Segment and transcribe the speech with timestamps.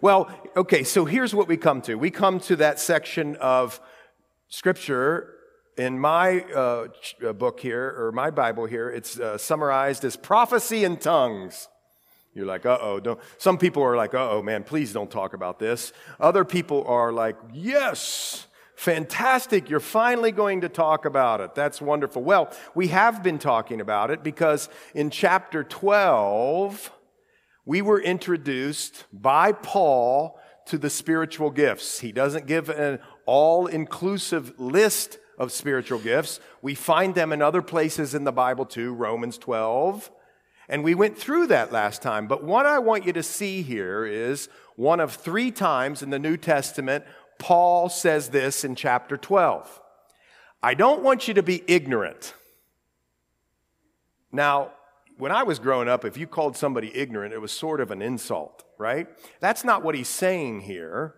[0.00, 1.96] Well, okay, so here's what we come to.
[1.96, 3.80] We come to that section of
[4.48, 5.34] Scripture
[5.76, 6.88] in my uh,
[7.26, 8.88] uh book here, or my Bible here.
[8.90, 11.68] It's uh, summarized as prophecy in tongues.
[12.34, 13.00] You're like, uh oh.
[13.00, 13.18] Don't.
[13.38, 15.92] Some people are like, uh oh, man, please don't talk about this.
[16.20, 18.46] Other people are like, yes,
[18.76, 19.68] fantastic.
[19.68, 21.56] You're finally going to talk about it.
[21.56, 22.22] That's wonderful.
[22.22, 26.92] Well, we have been talking about it because in chapter 12,
[27.68, 32.00] we were introduced by Paul to the spiritual gifts.
[32.00, 36.40] He doesn't give an all inclusive list of spiritual gifts.
[36.62, 40.10] We find them in other places in the Bible too, Romans 12.
[40.70, 42.26] And we went through that last time.
[42.26, 46.18] But what I want you to see here is one of three times in the
[46.18, 47.04] New Testament,
[47.38, 49.78] Paul says this in chapter 12.
[50.62, 52.32] I don't want you to be ignorant.
[54.32, 54.70] Now,
[55.18, 58.00] when I was growing up, if you called somebody ignorant, it was sort of an
[58.00, 59.08] insult, right?
[59.40, 61.14] That's not what he's saying here.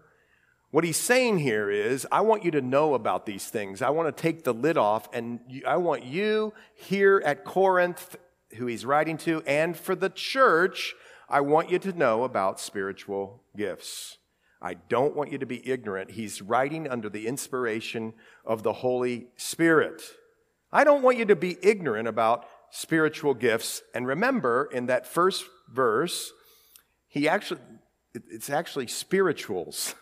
[0.70, 3.82] What he's saying here is, I want you to know about these things.
[3.82, 8.16] I want to take the lid off, and I want you here at Corinth
[8.56, 10.94] who he's writing to, and for the church,
[11.28, 14.18] I want you to know about spiritual gifts.
[14.62, 16.12] I don't want you to be ignorant.
[16.12, 20.02] He's writing under the inspiration of the Holy Spirit.
[20.72, 23.82] I don't want you to be ignorant about spiritual gifts.
[23.94, 26.32] And remember, in that first verse,
[27.08, 27.60] he actually,
[28.14, 29.94] it's actually spirituals.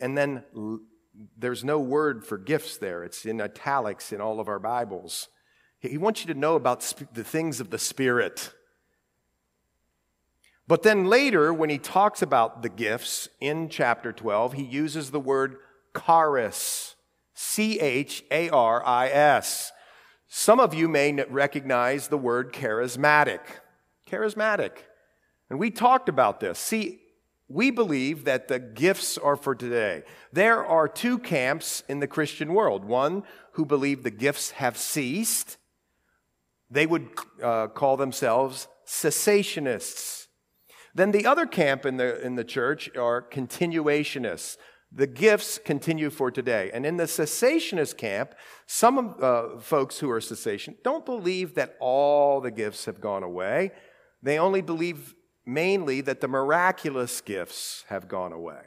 [0.00, 0.44] And then
[1.36, 3.04] there's no word for gifts there.
[3.04, 5.28] It's in italics in all of our Bibles.
[5.78, 6.80] He wants you to know about
[7.12, 8.52] the things of the Spirit.
[10.68, 15.20] But then later, when he talks about the gifts in chapter 12, he uses the
[15.20, 15.56] word
[16.06, 16.94] charis,
[17.34, 19.72] C H A R I S.
[20.34, 23.40] Some of you may recognize the word charismatic.
[24.10, 24.70] Charismatic.
[25.50, 26.58] And we talked about this.
[26.58, 27.00] See,
[27.48, 30.04] we believe that the gifts are for today.
[30.32, 35.58] There are two camps in the Christian world one who believe the gifts have ceased,
[36.70, 37.10] they would
[37.42, 40.28] uh, call themselves cessationists.
[40.94, 44.56] Then the other camp in the, in the church are continuationists.
[44.94, 46.70] The gifts continue for today.
[46.74, 48.34] And in the cessationist camp,
[48.66, 53.72] some uh, folks who are cessation don't believe that all the gifts have gone away.
[54.22, 55.14] They only believe
[55.46, 58.60] mainly that the miraculous gifts have gone away.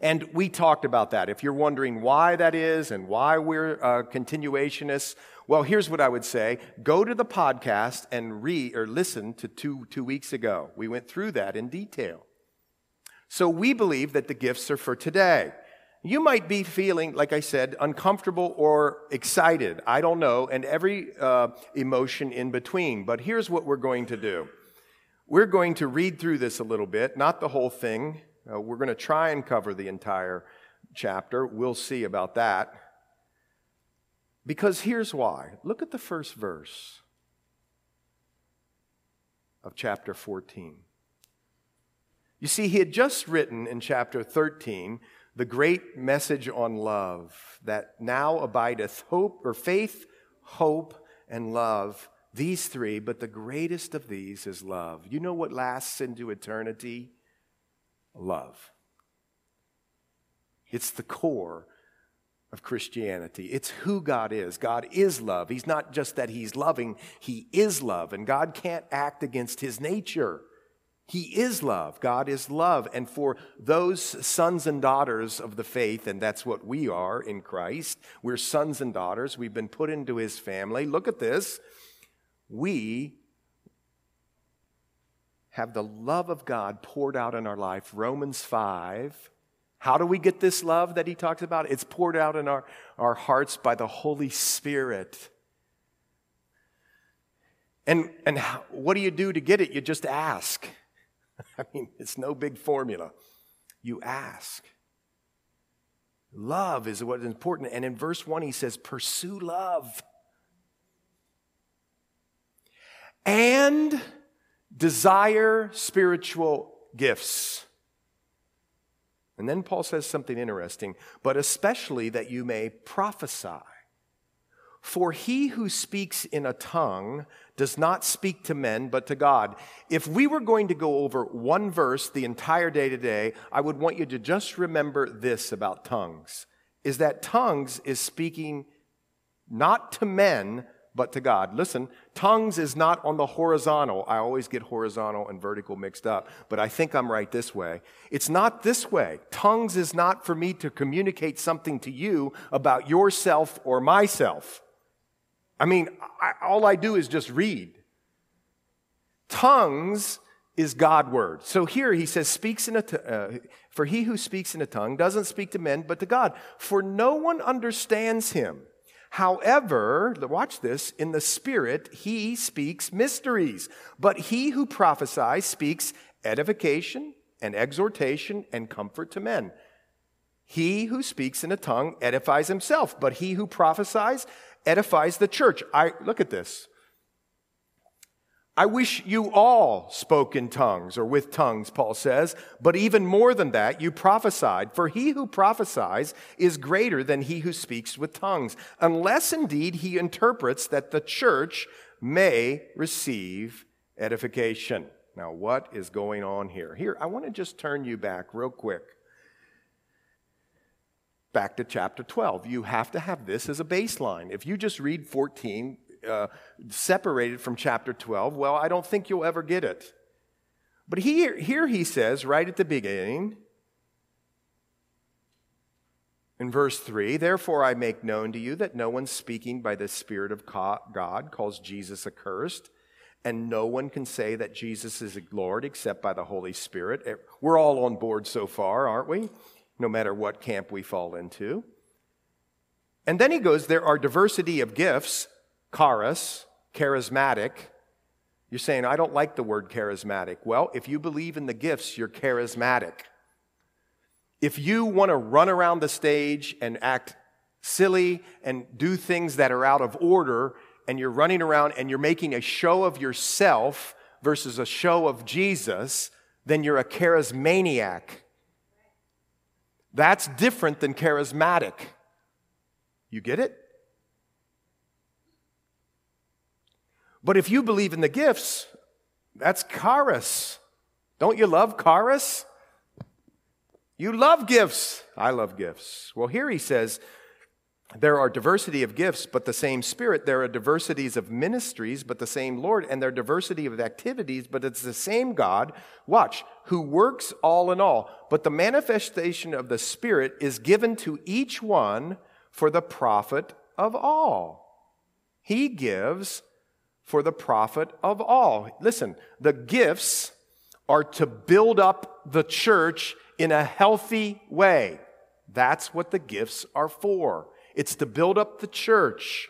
[0.00, 1.28] And we talked about that.
[1.28, 5.16] If you're wondering why that is and why we're uh, continuationists,
[5.46, 6.58] well, here's what I would say.
[6.82, 10.70] Go to the podcast and read or listen to two, two weeks ago.
[10.76, 12.24] We went through that in detail.
[13.28, 15.52] So we believe that the gifts are for today.
[16.02, 19.80] You might be feeling, like I said, uncomfortable or excited.
[19.86, 23.04] I don't know, and every uh, emotion in between.
[23.04, 24.48] But here's what we're going to do
[25.26, 28.20] we're going to read through this a little bit, not the whole thing.
[28.50, 30.44] Uh, we're going to try and cover the entire
[30.94, 31.46] chapter.
[31.46, 32.74] We'll see about that.
[34.46, 35.52] Because here's why.
[35.62, 37.00] Look at the first verse
[39.62, 40.83] of chapter 14.
[42.44, 45.00] You see, he had just written in chapter 13
[45.34, 50.04] the great message on love that now abideth hope or faith,
[50.42, 50.94] hope,
[51.26, 52.10] and love.
[52.34, 55.06] These three, but the greatest of these is love.
[55.08, 57.12] You know what lasts into eternity?
[58.14, 58.72] Love.
[60.70, 61.66] It's the core
[62.52, 63.46] of Christianity.
[63.46, 64.58] It's who God is.
[64.58, 65.48] God is love.
[65.48, 69.80] He's not just that He's loving, He is love, and God can't act against His
[69.80, 70.42] nature.
[71.06, 72.00] He is love.
[72.00, 72.88] God is love.
[72.94, 77.42] And for those sons and daughters of the faith, and that's what we are in
[77.42, 79.36] Christ, we're sons and daughters.
[79.36, 80.86] We've been put into His family.
[80.86, 81.60] Look at this.
[82.48, 83.14] We
[85.50, 87.90] have the love of God poured out in our life.
[87.92, 89.30] Romans 5
[89.84, 91.70] how do we get this love that he talks about?
[91.70, 92.64] It's poured out in our,
[92.96, 95.28] our hearts by the Holy Spirit.
[97.86, 98.38] And, and
[98.70, 99.72] what do you do to get it?
[99.72, 100.66] You just ask.
[101.58, 103.10] I mean, it's no big formula.
[103.82, 104.64] You ask.
[106.32, 107.70] Love is what is important.
[107.72, 110.02] And in verse 1, he says, Pursue love.
[113.24, 114.00] And
[114.76, 117.64] desire spiritual gifts.
[119.38, 123.62] And then Paul says something interesting, but especially that you may prophesy.
[124.80, 127.26] For he who speaks in a tongue
[127.56, 129.56] does not speak to men, but to God.
[129.88, 133.78] If we were going to go over one verse the entire day today, I would
[133.78, 136.46] want you to just remember this about tongues
[136.84, 138.66] is that tongues is speaking
[139.50, 141.56] not to men, but to God.
[141.56, 144.04] Listen, tongues is not on the horizontal.
[144.06, 147.80] I always get horizontal and vertical mixed up, but I think I'm right this way.
[148.10, 149.18] It's not this way.
[149.30, 154.62] Tongues is not for me to communicate something to you about yourself or myself.
[155.58, 155.88] I mean,
[156.20, 157.74] I, all I do is just read.
[159.28, 160.18] Tongues
[160.56, 161.42] is Godward.
[161.42, 163.38] So here he says, speaks in a, t- uh,
[163.70, 166.32] for he who speaks in a tongue doesn't speak to men, but to God.
[166.58, 168.62] For no one understands him.
[169.10, 173.68] However, watch this, in the Spirit, he speaks mysteries.
[173.98, 175.92] But he who prophesies speaks
[176.24, 179.52] edification and exhortation and comfort to men.
[180.44, 184.26] He who speaks in a tongue edifies himself, but he who prophesies
[184.66, 185.62] edifies the church.
[185.72, 186.68] I look at this.
[188.56, 193.34] I wish you all spoke in tongues or with tongues, Paul says, but even more
[193.34, 194.72] than that, you prophesied.
[194.74, 199.98] For he who prophesies is greater than he who speaks with tongues, unless indeed he
[199.98, 201.66] interprets that the church
[202.00, 203.64] may receive
[203.98, 204.86] edification.
[205.16, 206.76] Now, what is going on here?
[206.76, 208.82] Here, I want to just turn you back real quick.
[211.34, 212.46] Back to chapter 12.
[212.46, 214.30] You have to have this as a baseline.
[214.30, 215.76] If you just read 14,
[216.08, 216.28] uh,
[216.68, 219.92] separated from chapter 12, well, I don't think you'll ever get it.
[220.88, 223.36] But here, here he says, right at the beginning,
[226.38, 229.88] in verse 3, therefore I make known to you that no one speaking by the
[229.88, 232.70] Spirit of God calls Jesus accursed,
[233.24, 237.02] and no one can say that Jesus is Lord except by the Holy Spirit.
[237.40, 239.30] We're all on board so far, aren't we?
[239.78, 241.64] No matter what camp we fall into.
[243.06, 245.28] And then he goes, There are diversity of gifts,
[245.76, 247.52] charis, charismatic.
[248.50, 250.38] You're saying, I don't like the word charismatic.
[250.44, 252.92] Well, if you believe in the gifts, you're charismatic.
[254.40, 257.16] If you want to run around the stage and act
[257.62, 260.54] silly and do things that are out of order,
[260.86, 265.24] and you're running around and you're making a show of yourself versus a show of
[265.24, 266.10] Jesus,
[266.46, 268.02] then you're a charismaniac.
[269.94, 271.74] That's different than charismatic.
[273.10, 273.56] You get it?
[277.22, 278.66] But if you believe in the gifts,
[279.36, 280.58] that's charis.
[281.20, 282.44] Don't you love charis?
[283.96, 285.04] You love gifts.
[285.16, 286.12] I love gifts.
[286.16, 286.98] Well, here he says,
[288.00, 290.26] there are diversity of gifts, but the same Spirit.
[290.26, 292.86] There are diversities of ministries, but the same Lord.
[292.88, 295.72] And there are diversity of activities, but it's the same God,
[296.06, 298.10] watch, who works all in all.
[298.30, 302.16] But the manifestation of the Spirit is given to each one
[302.50, 304.64] for the profit of all.
[305.42, 306.42] He gives
[307.04, 308.76] for the profit of all.
[308.80, 310.32] Listen, the gifts
[310.88, 314.98] are to build up the church in a healthy way.
[315.52, 317.48] That's what the gifts are for.
[317.74, 319.48] It's to build up the church.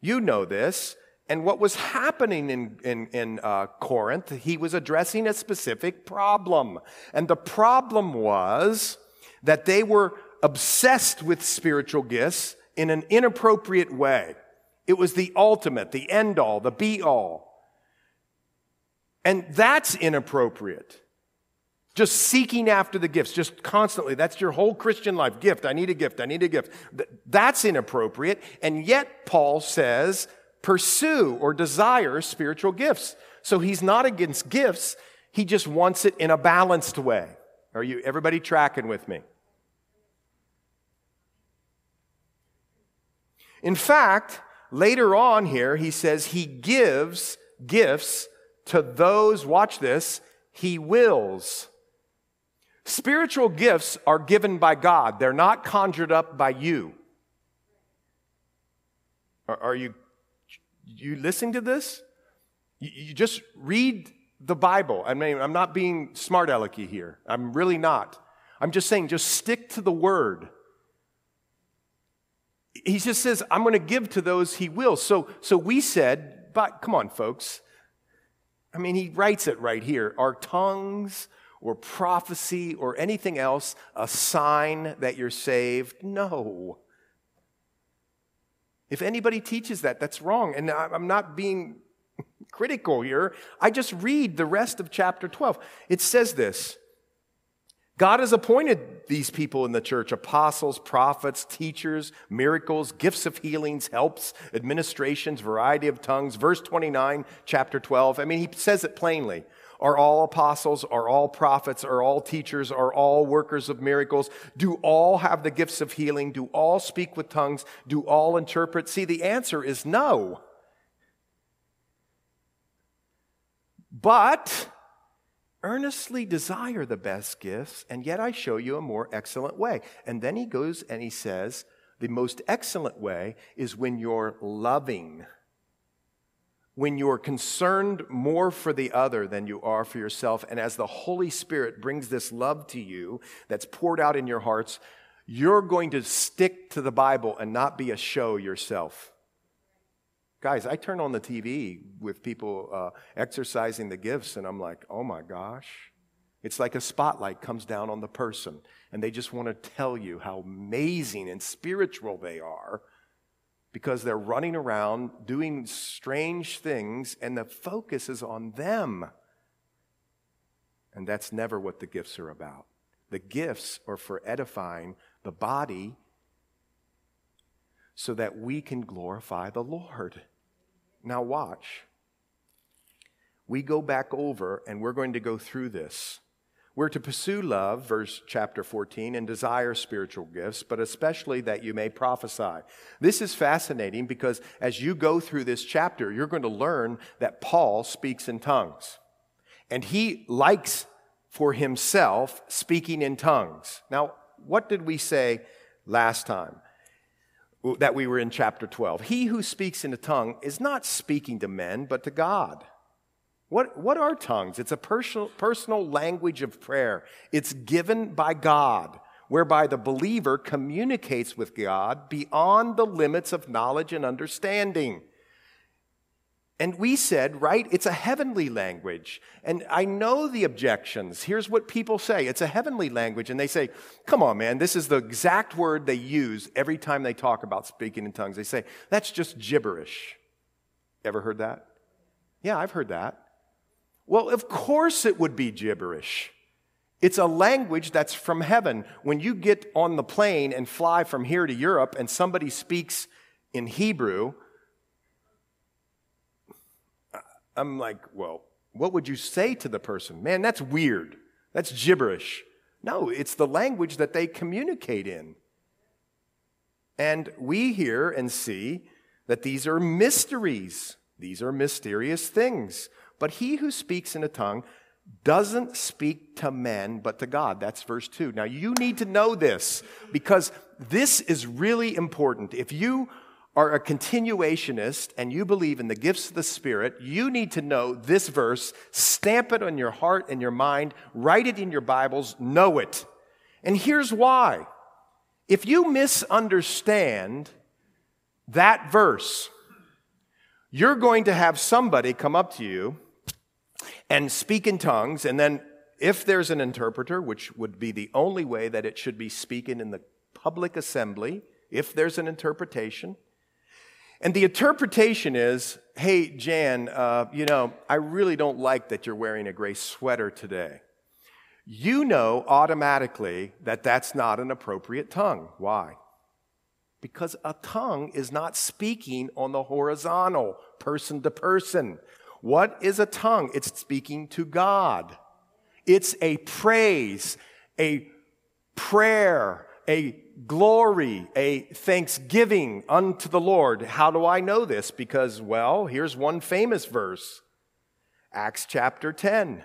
[0.00, 0.96] You know this.
[1.28, 6.80] And what was happening in, in, in uh, Corinth, he was addressing a specific problem.
[7.14, 8.98] And the problem was
[9.44, 14.34] that they were obsessed with spiritual gifts in an inappropriate way.
[14.88, 17.50] It was the ultimate, the end all, the be all.
[19.24, 21.00] And that's inappropriate.
[22.00, 24.14] Just seeking after the gifts, just constantly.
[24.14, 25.38] That's your whole Christian life.
[25.38, 26.72] Gift, I need a gift, I need a gift.
[27.26, 28.42] That's inappropriate.
[28.62, 30.26] And yet, Paul says,
[30.62, 33.16] pursue or desire spiritual gifts.
[33.42, 34.96] So he's not against gifts,
[35.30, 37.28] he just wants it in a balanced way.
[37.74, 39.20] Are you, everybody tracking with me?
[43.62, 44.40] In fact,
[44.70, 48.26] later on here, he says he gives gifts
[48.64, 51.66] to those, watch this, he wills.
[52.84, 56.94] Spiritual gifts are given by God, they're not conjured up by you.
[59.48, 59.94] Are, are you,
[60.84, 62.02] you listening to this?
[62.78, 64.10] You, you, just read
[64.40, 65.02] the Bible.
[65.06, 67.18] I mean, I'm not being smart alecky here.
[67.26, 68.18] I'm really not.
[68.60, 70.48] I'm just saying, just stick to the word
[72.84, 74.96] he just says, I'm going to give to those he will.
[74.96, 77.60] So, so we said, but come on, folks.
[78.72, 80.14] I mean, he writes it right here.
[80.18, 81.28] Our tongues
[81.60, 86.02] or prophecy or anything else a sign that you're saved?
[86.02, 86.78] No.
[88.88, 90.54] If anybody teaches that, that's wrong.
[90.56, 91.76] And I'm not being
[92.52, 93.34] critical here.
[93.60, 95.58] I just read the rest of chapter 12.
[95.88, 96.76] It says this
[98.00, 103.88] God has appointed these people in the church apostles, prophets, teachers, miracles, gifts of healings,
[103.88, 106.36] helps, administrations, variety of tongues.
[106.36, 108.18] Verse 29, chapter 12.
[108.18, 109.44] I mean, he says it plainly.
[109.80, 110.84] Are all apostles?
[110.84, 111.84] Are all prophets?
[111.84, 112.70] Are all teachers?
[112.70, 114.28] Are all workers of miracles?
[114.56, 116.32] Do all have the gifts of healing?
[116.32, 117.64] Do all speak with tongues?
[117.88, 118.88] Do all interpret?
[118.88, 120.42] See, the answer is no.
[123.90, 124.68] But
[125.62, 129.80] earnestly desire the best gifts, and yet I show you a more excellent way.
[130.06, 131.64] And then he goes and he says,
[131.98, 135.26] the most excellent way is when you're loving,
[136.74, 140.44] when you're concerned more for the other than you are for yourself.
[140.48, 144.40] And as the Holy Spirit brings this love to you that's poured out in your
[144.40, 144.78] hearts,
[145.26, 149.12] you're going to stick to the Bible and not be a show yourself.
[150.40, 154.86] Guys, I turn on the TV with people uh, exercising the gifts, and I'm like,
[154.88, 155.68] oh my gosh.
[156.42, 158.60] It's like a spotlight comes down on the person,
[158.90, 162.80] and they just want to tell you how amazing and spiritual they are
[163.72, 169.10] because they're running around doing strange things, and the focus is on them.
[170.92, 172.66] And that's never what the gifts are about.
[173.10, 175.96] The gifts are for edifying the body
[177.94, 180.22] so that we can glorify the Lord.
[181.04, 181.82] Now, watch.
[183.46, 186.20] We go back over and we're going to go through this.
[186.80, 191.74] We're to pursue love, verse chapter 14, and desire spiritual gifts, but especially that you
[191.74, 192.62] may prophesy.
[193.02, 197.42] This is fascinating because as you go through this chapter, you're going to learn that
[197.42, 198.98] Paul speaks in tongues.
[199.68, 200.86] And he likes
[201.28, 203.82] for himself speaking in tongues.
[203.90, 204.14] Now,
[204.46, 205.42] what did we say
[205.84, 206.62] last time?
[207.78, 209.02] that we were in chapter 12.
[209.02, 212.64] He who speaks in a tongue is not speaking to men, but to God.
[213.50, 214.58] What, what are tongues?
[214.58, 217.04] It's a personal, personal language of prayer.
[217.32, 223.92] It's given by God, whereby the believer communicates with God beyond the limits of knowledge
[223.92, 225.02] and understanding.
[226.60, 229.20] And we said, right, it's a heavenly language.
[229.42, 231.24] And I know the objections.
[231.24, 233.30] Here's what people say it's a heavenly language.
[233.30, 233.70] And they say,
[234.06, 237.66] come on, man, this is the exact word they use every time they talk about
[237.66, 238.36] speaking in tongues.
[238.36, 240.16] They say, that's just gibberish.
[241.04, 241.66] Ever heard that?
[242.42, 243.26] Yeah, I've heard that.
[244.10, 246.32] Well, of course it would be gibberish.
[247.00, 248.84] It's a language that's from heaven.
[249.04, 253.06] When you get on the plane and fly from here to Europe and somebody speaks
[253.52, 254.34] in Hebrew,
[257.56, 260.24] I'm like, well, what would you say to the person?
[260.24, 261.16] Man, that's weird.
[261.52, 262.42] That's gibberish.
[262.82, 265.36] No, it's the language that they communicate in.
[266.98, 268.88] And we hear and see
[269.28, 270.96] that these are mysteries.
[271.16, 272.88] These are mysterious things.
[273.20, 274.64] But he who speaks in a tongue
[275.22, 277.60] doesn't speak to men, but to God.
[277.60, 278.32] That's verse 2.
[278.32, 282.54] Now, you need to know this because this is really important.
[282.54, 283.08] If you
[283.56, 287.62] are a continuationist and you believe in the gifts of the Spirit, you need to
[287.62, 291.80] know this verse, stamp it on your heart and your mind, write it in your
[291.80, 293.04] Bibles, know it.
[293.62, 294.66] And here's why.
[295.48, 297.50] If you misunderstand
[298.48, 299.50] that verse,
[300.70, 302.96] you're going to have somebody come up to you
[304.08, 305.60] and speak in tongues, and then
[305.98, 309.80] if there's an interpreter, which would be the only way that it should be speaking
[309.80, 310.00] in the
[310.34, 313.16] public assembly, if there's an interpretation,
[314.20, 319.14] and the interpretation is hey, Jan, uh, you know, I really don't like that you're
[319.14, 320.80] wearing a gray sweater today.
[321.66, 325.50] You know automatically that that's not an appropriate tongue.
[325.58, 325.96] Why?
[327.02, 331.98] Because a tongue is not speaking on the horizontal, person to person.
[332.40, 333.50] What is a tongue?
[333.54, 335.16] It's speaking to God.
[335.86, 337.36] It's a praise,
[337.78, 338.08] a
[338.74, 343.82] prayer, a glory, a thanksgiving unto the Lord.
[343.82, 344.90] How do I know this?
[344.90, 347.42] Because, well, here's one famous verse
[348.32, 349.64] Acts chapter 10.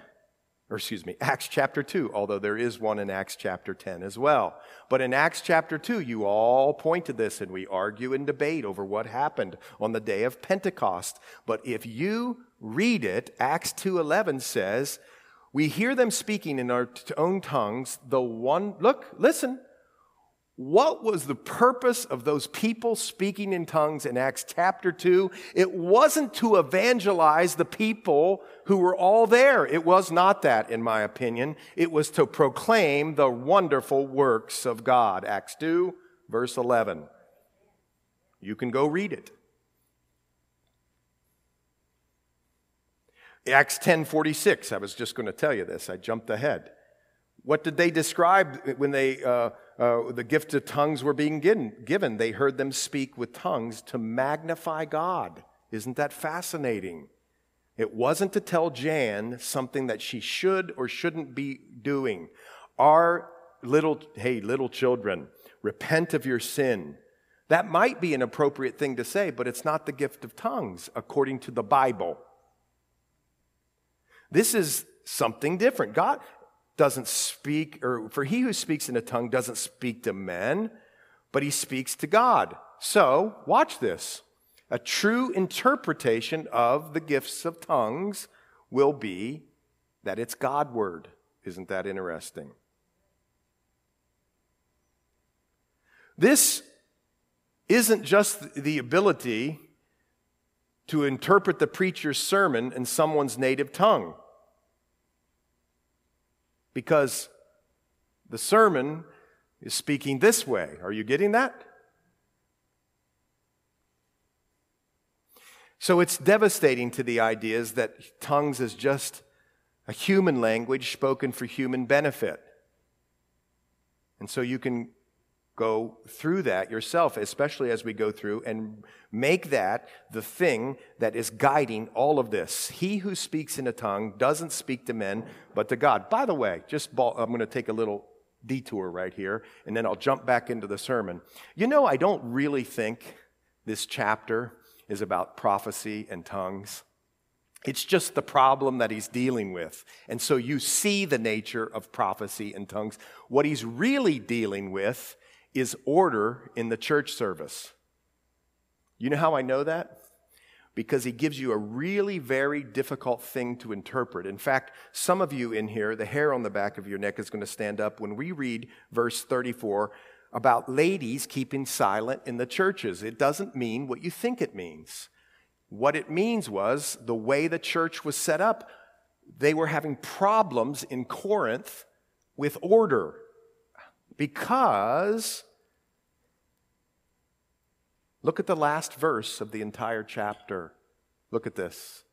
[0.68, 4.18] Or, excuse me, Acts chapter 2, although there is one in Acts chapter 10 as
[4.18, 4.58] well.
[4.90, 8.66] But in Acts chapter 2, you all point to this and we argue and debate
[8.66, 11.20] over what happened on the day of Pentecost.
[11.46, 15.00] But if you read it, Acts 2:11 says,
[15.54, 19.60] "We hear them speaking in our own tongues, the one look, listen,
[20.58, 25.30] what was the purpose of those people speaking in tongues in Acts chapter 2?
[25.54, 29.66] It wasn't to evangelize the people who were all there.
[29.66, 31.58] It was not that, in my opinion.
[31.76, 35.26] It was to proclaim the wonderful works of God.
[35.26, 35.94] Acts 2,
[36.30, 37.04] verse 11.
[38.40, 39.32] You can go read it.
[43.48, 44.72] Acts 10:46.
[44.72, 45.90] I was just going to tell you this.
[45.90, 46.72] I jumped ahead.
[47.44, 52.18] What did they describe when they, uh, uh, the gift of tongues were being given?
[52.18, 55.44] They heard them speak with tongues to magnify God.
[55.72, 57.08] Isn't that fascinating?
[57.78, 62.30] It wasn't to tell Jan something that she should or shouldn't be doing.
[62.80, 63.30] Our
[63.62, 65.28] little, hey, little children,
[65.62, 66.98] repent of your sin.
[67.50, 70.90] That might be an appropriate thing to say, but it's not the gift of tongues
[70.96, 72.18] according to the Bible.
[74.32, 75.94] This is something different.
[75.94, 76.20] God
[76.78, 80.72] doesn't speak, or for he who speaks in a tongue doesn't speak to men,
[81.32, 82.56] but he speaks to God.
[82.80, 84.22] So, watch this.
[84.70, 88.28] A true interpretation of the gifts of tongues
[88.70, 89.44] will be
[90.04, 91.08] that it's Godward.
[91.44, 92.52] Isn't that interesting?
[96.18, 96.64] This
[97.68, 99.60] isn't just the ability
[100.88, 104.14] to interpret the preacher's sermon in someone's native tongue.
[106.74, 107.30] Because
[108.30, 109.04] the sermon
[109.62, 110.78] is speaking this way.
[110.84, 111.64] Are you getting that?
[115.80, 119.22] So it's devastating to the ideas that tongues is just
[119.88, 122.42] a human language spoken for human benefit.
[124.20, 124.90] And so you can
[125.56, 131.16] go through that yourself, especially as we go through and make that the thing that
[131.16, 132.70] is guiding all of this.
[132.70, 136.10] He who speaks in a tongue doesn't speak to men, but to God.
[136.10, 138.06] By the way, just ball, I'm going to take a little
[138.46, 141.22] detour right here, and then I'll jump back into the sermon.
[141.56, 143.16] You know, I don't really think
[143.66, 144.54] this chapter
[144.90, 146.84] is about prophecy and tongues.
[147.66, 149.84] It's just the problem that he's dealing with.
[150.08, 153.00] And so you see the nature of prophecy and tongues.
[153.28, 155.18] What he's really dealing with
[155.56, 157.74] is order in the church service.
[159.00, 160.02] You know how I know that?
[160.76, 164.28] Because he gives you a really very difficult thing to interpret.
[164.28, 167.18] In fact, some of you in here, the hair on the back of your neck
[167.18, 169.92] is going to stand up when we read verse 34
[170.34, 173.02] about ladies keeping silent in the churches.
[173.02, 175.08] It doesn't mean what you think it means.
[175.70, 178.70] What it means was the way the church was set up,
[179.38, 181.86] they were having problems in Corinth
[182.36, 183.16] with order
[184.18, 185.45] because,
[188.26, 190.74] look at the last verse of the entire chapter.
[191.30, 192.04] Look at this.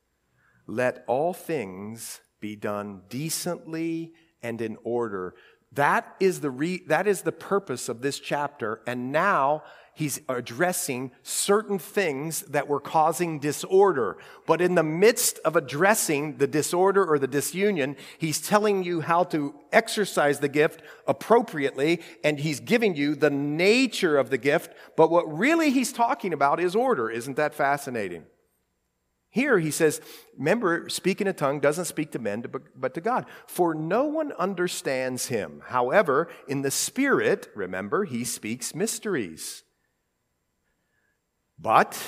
[0.67, 5.33] Let all things be done decently and in order.
[5.71, 8.81] That is the, re- that is the purpose of this chapter.
[8.85, 14.17] And now he's addressing certain things that were causing disorder.
[14.45, 19.23] But in the midst of addressing the disorder or the disunion, he's telling you how
[19.25, 24.73] to exercise the gift appropriately, and he's giving you the nature of the gift.
[24.95, 27.09] But what really he's talking about is order.
[27.09, 28.25] Isn't that fascinating?
[29.29, 29.99] Here he says,
[30.37, 33.25] remember, speaking a tongue doesn't speak to men, but to God.
[33.47, 35.63] For no one understands him.
[35.65, 39.62] However, in the Spirit, remember, he speaks mysteries.
[41.59, 42.01] But,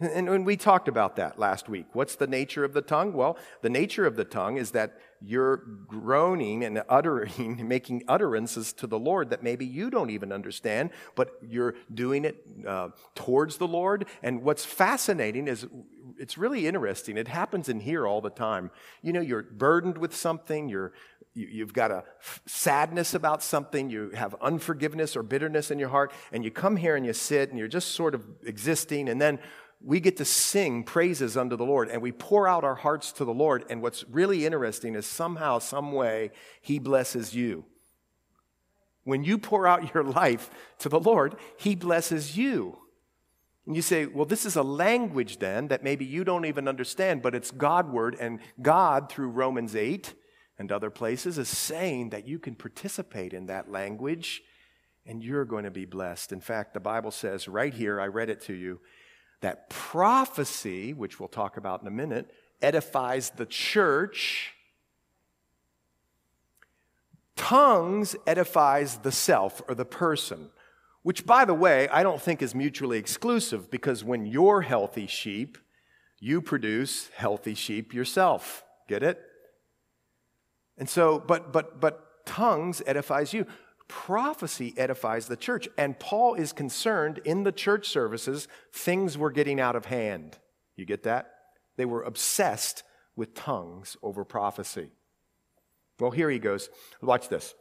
[0.00, 3.12] and when we talked about that last week, what's the nature of the tongue?
[3.12, 8.86] Well, the nature of the tongue is that you're groaning and uttering, making utterances to
[8.86, 13.68] the Lord that maybe you don't even understand, but you're doing it uh, towards the
[13.68, 14.06] Lord.
[14.22, 15.66] And what's fascinating is
[16.18, 17.16] it's really interesting.
[17.16, 18.70] It happens in here all the time.
[19.02, 20.92] You know, you're burdened with something, you're
[21.34, 22.04] you, have got a
[22.46, 26.94] sadness about something, you have unforgiveness or bitterness in your heart, and you come here
[26.94, 29.40] and you sit and you're just sort of existing, and then
[29.84, 33.24] we get to sing praises unto the Lord and we pour out our hearts to
[33.24, 33.64] the Lord.
[33.68, 36.30] And what's really interesting is somehow, some way,
[36.62, 37.66] He blesses you.
[39.02, 42.78] When you pour out your life to the Lord, He blesses you.
[43.66, 47.22] And you say, well, this is a language then that maybe you don't even understand,
[47.22, 50.12] but it's Godward, and God, through Romans 8,
[50.58, 54.42] and other places is saying that you can participate in that language
[55.06, 56.32] and you're going to be blessed.
[56.32, 58.80] In fact, the Bible says right here, I read it to you,
[59.40, 64.54] that prophecy, which we'll talk about in a minute, edifies the church.
[67.36, 70.50] Tongues edifies the self or the person,
[71.04, 75.58] which, by the way, I don't think is mutually exclusive because when you're healthy sheep,
[76.18, 78.64] you produce healthy sheep yourself.
[78.88, 79.20] Get it?
[80.78, 83.46] And so, but, but, but tongues edifies you.
[83.86, 85.68] Prophecy edifies the church.
[85.76, 90.38] And Paul is concerned in the church services, things were getting out of hand.
[90.74, 91.30] You get that?
[91.76, 92.82] They were obsessed
[93.14, 94.88] with tongues over prophecy.
[96.00, 96.70] Well, here he goes.
[97.02, 97.54] Watch this.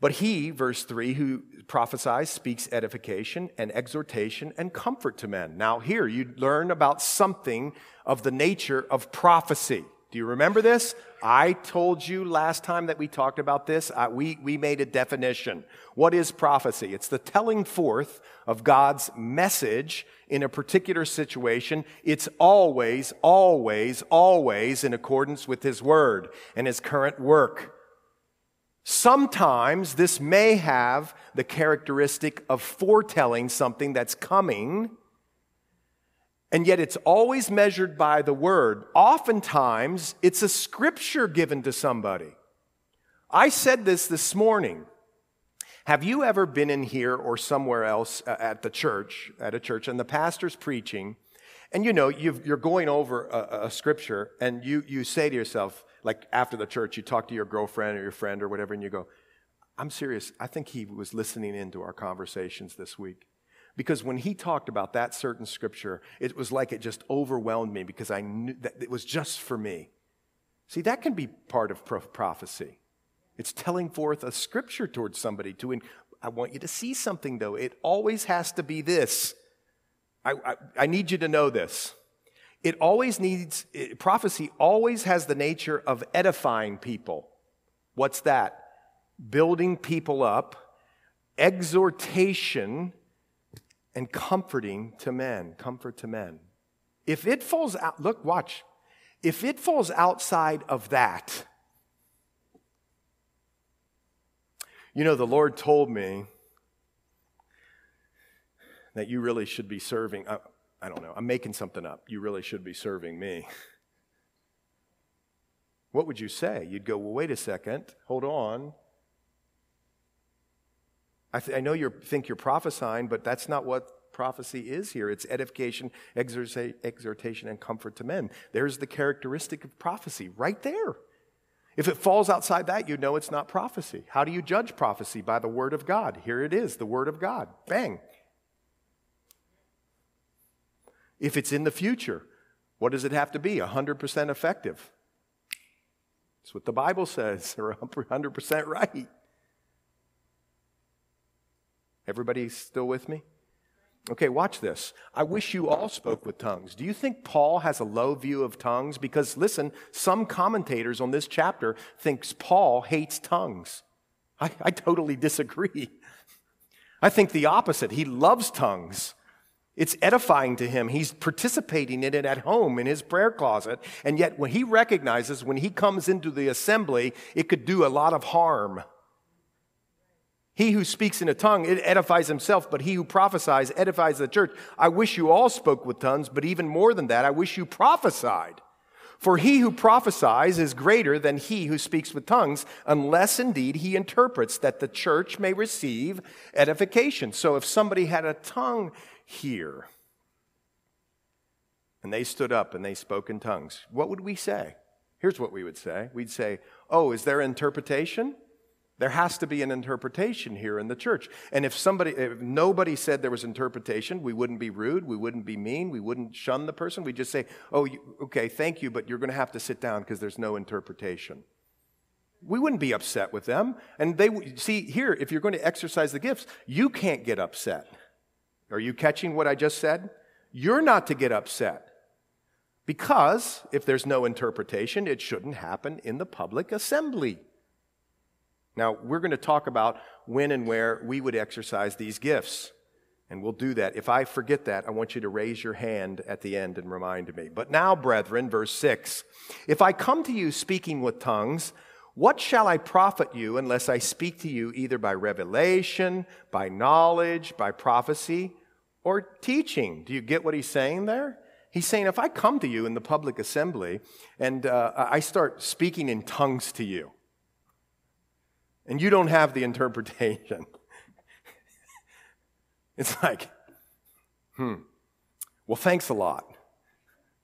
[0.00, 5.58] But he, verse 3, who prophesies, speaks edification and exhortation and comfort to men.
[5.58, 7.74] Now, here you learn about something
[8.06, 9.84] of the nature of prophecy.
[10.10, 10.96] Do you remember this?
[11.22, 13.92] I told you last time that we talked about this.
[13.94, 15.64] I, we, we made a definition.
[15.94, 16.94] What is prophecy?
[16.94, 21.84] It's the telling forth of God's message in a particular situation.
[22.02, 27.76] It's always, always, always in accordance with His word and His current work.
[28.84, 34.90] Sometimes this may have the characteristic of foretelling something that's coming
[36.52, 38.84] and yet it's always measured by the word.
[38.94, 42.32] Oftentimes, it's a scripture given to somebody.
[43.30, 44.86] I said this this morning.
[45.84, 49.60] Have you ever been in here or somewhere else uh, at the church, at a
[49.60, 51.16] church, and the pastor's preaching,
[51.72, 55.36] and you know, you are going over a, a, scripture, and you, you say to
[55.36, 58.74] yourself, like after the church, you talk to your girlfriend or your friend or whatever,
[58.74, 59.06] and you go,
[59.78, 60.32] I'm serious.
[60.38, 63.26] I think he was listening into our conversations this week.
[63.76, 67.82] Because when he talked about that certain scripture, it was like it just overwhelmed me
[67.82, 69.90] because I knew that it was just for me.
[70.68, 72.78] See, that can be part of prophecy.
[73.38, 75.54] It's telling forth a scripture towards somebody.
[75.54, 75.80] To,
[76.22, 77.54] I want you to see something, though.
[77.54, 79.34] It always has to be this.
[80.24, 81.94] I, I, I need you to know this.
[82.62, 87.28] It always needs, it, prophecy always has the nature of edifying people.
[87.94, 88.64] What's that?
[89.30, 90.56] Building people up,
[91.38, 92.92] exhortation,
[93.94, 96.40] and comforting to men, comfort to men.
[97.06, 98.62] If it falls out, look, watch.
[99.22, 101.44] If it falls outside of that,
[104.94, 106.24] you know, the Lord told me
[108.94, 110.28] that you really should be serving.
[110.28, 110.38] I,
[110.82, 112.04] I don't know, I'm making something up.
[112.08, 113.46] You really should be serving me.
[115.92, 116.66] What would you say?
[116.70, 118.72] You'd go, well, wait a second, hold on.
[121.32, 125.08] I, th- I know you think you're prophesying, but that's not what prophecy is here.
[125.10, 128.30] It's edification, exhortation, and comfort to men.
[128.52, 130.96] There's the characteristic of prophecy right there.
[131.76, 134.04] If it falls outside that, you know it's not prophecy.
[134.08, 135.22] How do you judge prophecy?
[135.22, 136.20] By the Word of God.
[136.24, 137.48] Here it is, the Word of God.
[137.66, 138.00] Bang.
[141.20, 142.26] If it's in the future,
[142.78, 143.56] what does it have to be?
[143.56, 144.90] 100% effective.
[146.42, 149.06] That's what the Bible says, or 100% right.
[152.08, 153.22] Everybody still with me?
[154.10, 154.94] Okay, watch this.
[155.14, 156.74] I wish you all spoke with tongues.
[156.74, 158.96] Do you think Paul has a low view of tongues?
[158.96, 163.82] Because listen, some commentators on this chapter thinks Paul hates tongues.
[164.40, 165.90] I, I totally disagree.
[167.02, 167.92] I think the opposite.
[167.92, 169.14] He loves tongues.
[169.80, 170.88] It's edifying to him.
[170.88, 173.80] He's participating in it at home in his prayer closet.
[174.04, 177.88] And yet, when he recognizes when he comes into the assembly, it could do a
[177.88, 178.82] lot of harm.
[180.52, 184.28] He who speaks in a tongue it edifies himself, but he who prophesies edifies the
[184.28, 184.54] church.
[184.76, 187.64] I wish you all spoke with tongues, but even more than that, I wish you
[187.64, 188.60] prophesied.
[189.18, 193.96] For he who prophesies is greater than he who speaks with tongues, unless indeed he
[193.96, 196.20] interprets that the church may receive
[196.52, 197.32] edification.
[197.32, 198.92] So if somebody had a tongue
[199.30, 199.86] here,
[202.02, 204.74] and they stood up and they spoke in tongues, what would we say?
[205.18, 206.08] Here's what we would say.
[206.12, 208.34] We'd say, Oh, is there interpretation?
[208.98, 211.28] There has to be an interpretation here in the church.
[211.52, 215.46] And if somebody, if nobody said there was interpretation, we wouldn't be rude, we wouldn't
[215.46, 217.04] be mean, we wouldn't shun the person.
[217.04, 219.80] We'd just say, oh, you, okay, thank you, but you're going to have to sit
[219.80, 221.44] down because there's no interpretation.
[222.42, 223.76] We wouldn't be upset with them.
[223.98, 227.86] And they, see, here, if you're going to exercise the gifts, you can't get upset.
[228.70, 230.10] Are you catching what I just said?
[230.52, 231.88] You're not to get upset.
[232.86, 237.38] Because if there's no interpretation, it shouldn't happen in the public assembly.
[238.76, 242.72] Now, we're going to talk about when and where we would exercise these gifts.
[243.28, 243.94] And we'll do that.
[243.94, 246.90] If I forget that, I want you to raise your hand at the end and
[246.90, 247.48] remind me.
[247.48, 249.22] But now, brethren, verse 6
[249.68, 251.72] If I come to you speaking with tongues,
[252.14, 257.56] what shall I profit you unless I speak to you either by revelation, by knowledge,
[257.56, 258.52] by prophecy,
[259.04, 260.04] or teaching?
[260.04, 261.38] Do you get what he's saying there?
[261.70, 264.00] He's saying, if I come to you in the public assembly
[264.38, 267.12] and uh, I start speaking in tongues to you,
[268.86, 270.66] and you don't have the interpretation.
[272.96, 273.48] it's like,
[274.56, 274.74] hmm,
[275.66, 276.44] well, thanks a lot.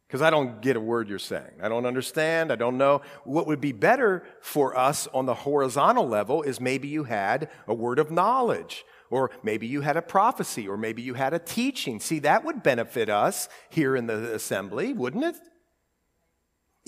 [0.07, 1.61] Because I don't get a word you're saying.
[1.61, 2.53] I don't understand.
[2.53, 3.03] I don't know.
[3.25, 7.75] What would be better for us on the horizontal level is maybe you had a
[7.75, 12.01] word of knowledge, or maybe you had a prophecy, or maybe you had a teaching.
[12.01, 15.37] See, that would benefit us here in the assembly, wouldn't it?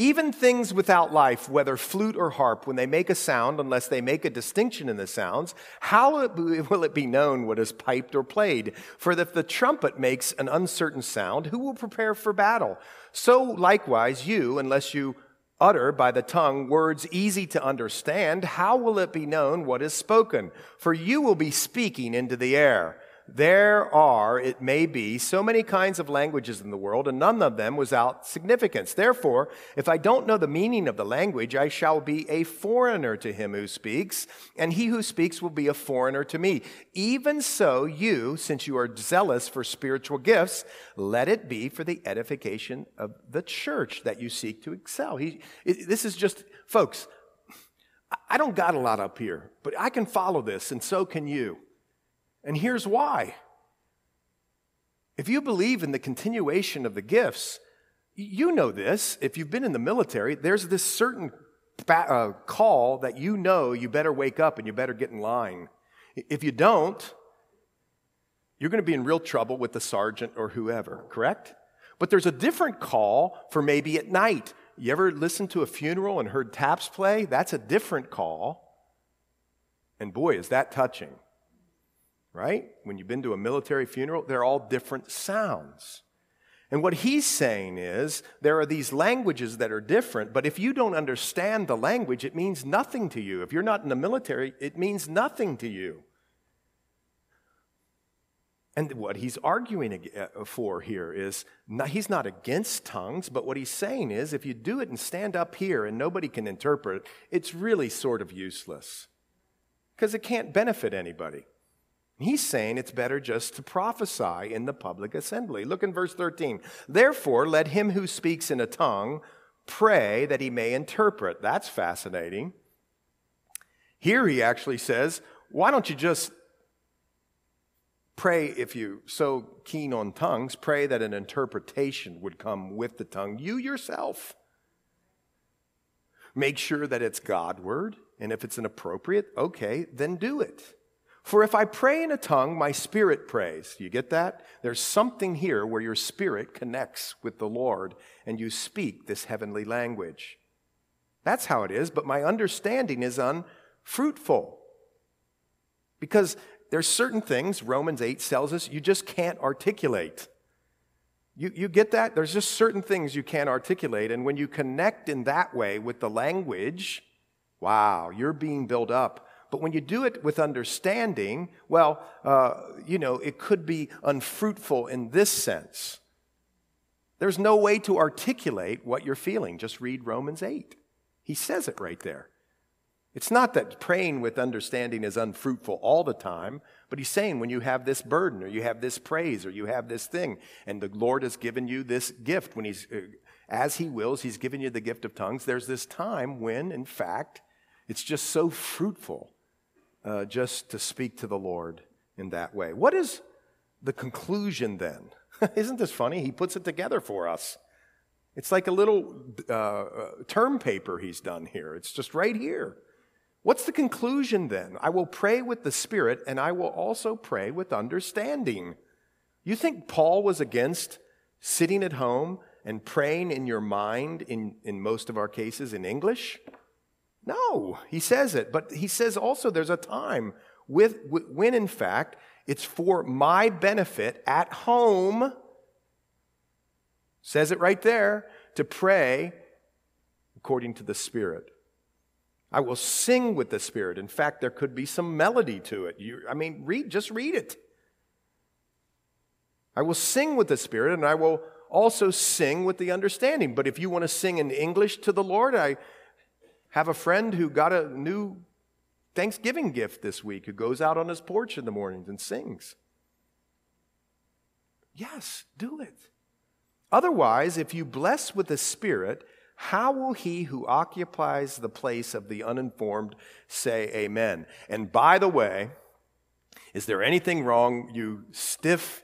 [0.00, 4.00] Even things without life, whether flute or harp, when they make a sound, unless they
[4.00, 8.22] make a distinction in the sounds, how will it be known what is piped or
[8.22, 8.74] played?
[8.96, 12.78] For if the trumpet makes an uncertain sound, who will prepare for battle?
[13.10, 15.16] So likewise, you, unless you
[15.60, 19.92] utter by the tongue words easy to understand, how will it be known what is
[19.92, 20.50] spoken?
[20.78, 22.98] For you will be speaking into the air.
[23.30, 27.42] There are, it may be, so many kinds of languages in the world, and none
[27.42, 28.94] of them without significance.
[28.94, 33.18] Therefore, if I don't know the meaning of the language, I shall be a foreigner
[33.18, 36.62] to him who speaks, and he who speaks will be a foreigner to me.
[36.94, 40.64] Even so, you, since you are zealous for spiritual gifts,
[40.96, 45.18] let it be for the edification of the church that you seek to excel.
[45.18, 47.06] He, it, this is just, folks,
[48.30, 51.28] I don't got a lot up here, but I can follow this, and so can
[51.28, 51.58] you.
[52.48, 53.34] And here's why.
[55.18, 57.60] If you believe in the continuation of the gifts,
[58.14, 59.18] you know this.
[59.20, 61.30] If you've been in the military, there's this certain
[61.86, 65.68] uh, call that you know you better wake up and you better get in line.
[66.16, 67.14] If you don't,
[68.58, 71.52] you're going to be in real trouble with the sergeant or whoever, correct?
[71.98, 74.54] But there's a different call for maybe at night.
[74.78, 77.26] You ever listened to a funeral and heard taps play?
[77.26, 78.64] That's a different call.
[80.00, 81.10] And boy, is that touching
[82.32, 82.66] right?
[82.84, 86.02] When you've been to a military funeral, they're all different sounds.
[86.70, 90.74] And what he's saying is there are these languages that are different, but if you
[90.74, 93.42] don't understand the language, it means nothing to you.
[93.42, 96.02] If you're not in the military, it means nothing to you.
[98.76, 103.56] And what he's arguing uh, for here is not, he's not against tongues, but what
[103.56, 107.02] he's saying is if you do it and stand up here and nobody can interpret
[107.02, 109.08] it, it's really sort of useless
[109.96, 111.44] because it can't benefit anybody.
[112.20, 115.64] He's saying it's better just to prophesy in the public assembly.
[115.64, 116.60] Look in verse 13.
[116.88, 119.20] Therefore, let him who speaks in a tongue
[119.66, 121.40] pray that he may interpret.
[121.40, 122.54] That's fascinating.
[124.00, 126.32] Here he actually says, why don't you just
[128.16, 133.04] pray if you're so keen on tongues, pray that an interpretation would come with the
[133.04, 134.34] tongue, you yourself.
[136.34, 140.74] Make sure that it's Godward, and if it's an appropriate, okay, then do it.
[141.28, 143.76] For if I pray in a tongue, my spirit prays.
[143.78, 144.46] You get that?
[144.62, 149.62] There's something here where your spirit connects with the Lord and you speak this heavenly
[149.62, 150.38] language.
[151.24, 154.58] That's how it is, but my understanding is unfruitful.
[156.00, 156.38] Because
[156.70, 160.28] there's certain things, Romans 8 tells us, you just can't articulate.
[161.36, 162.14] You, you get that?
[162.14, 164.10] There's just certain things you can't articulate.
[164.10, 167.02] And when you connect in that way with the language,
[167.60, 172.54] wow, you're being built up but when you do it with understanding, well, uh,
[172.86, 176.00] you know, it could be unfruitful in this sense.
[177.18, 179.58] There's no way to articulate what you're feeling.
[179.58, 180.76] Just read Romans 8.
[181.22, 182.28] He says it right there.
[183.14, 187.50] It's not that praying with understanding is unfruitful all the time, but he's saying when
[187.50, 190.80] you have this burden or you have this praise or you have this thing, and
[190.80, 193.00] the Lord has given you this gift, when he's, uh,
[193.48, 196.84] as he wills, he's given you the gift of tongues, there's this time when, in
[196.84, 197.40] fact,
[197.88, 199.32] it's just so fruitful
[200.04, 201.82] uh, just to speak to the Lord
[202.16, 202.72] in that way.
[202.72, 203.20] What is
[203.82, 205.10] the conclusion then?
[205.56, 206.22] Isn't this funny?
[206.22, 207.58] He puts it together for us.
[208.36, 211.74] It's like a little uh, uh, term paper he's done here.
[211.74, 212.76] It's just right here.
[213.42, 214.76] What's the conclusion then?
[214.80, 218.74] I will pray with the Spirit and I will also pray with understanding.
[219.44, 220.98] You think Paul was against
[221.40, 225.84] sitting at home and praying in your mind, in, in most of our cases, in
[225.84, 226.38] English?
[227.28, 230.32] No, he says it, but he says also there's a time
[230.66, 235.34] with, when, in fact, it's for my benefit at home,
[237.20, 239.34] says it right there, to pray
[240.38, 241.50] according to the Spirit.
[242.50, 243.98] I will sing with the Spirit.
[243.98, 245.96] In fact, there could be some melody to it.
[245.98, 247.56] You, I mean, read, just read it.
[249.76, 253.54] I will sing with the Spirit, and I will also sing with the understanding.
[253.54, 255.76] But if you want to sing in English to the Lord, I
[256.70, 258.36] have a friend who got a new
[259.14, 262.76] Thanksgiving gift this week who goes out on his porch in the mornings and sings.
[264.94, 266.10] Yes, do it.
[266.90, 269.24] Otherwise, if you bless with the Spirit,
[269.56, 273.16] how will he who occupies the place of the uninformed
[273.48, 274.46] say amen?
[274.68, 275.70] And by the way,
[276.74, 279.02] is there anything wrong, you stiff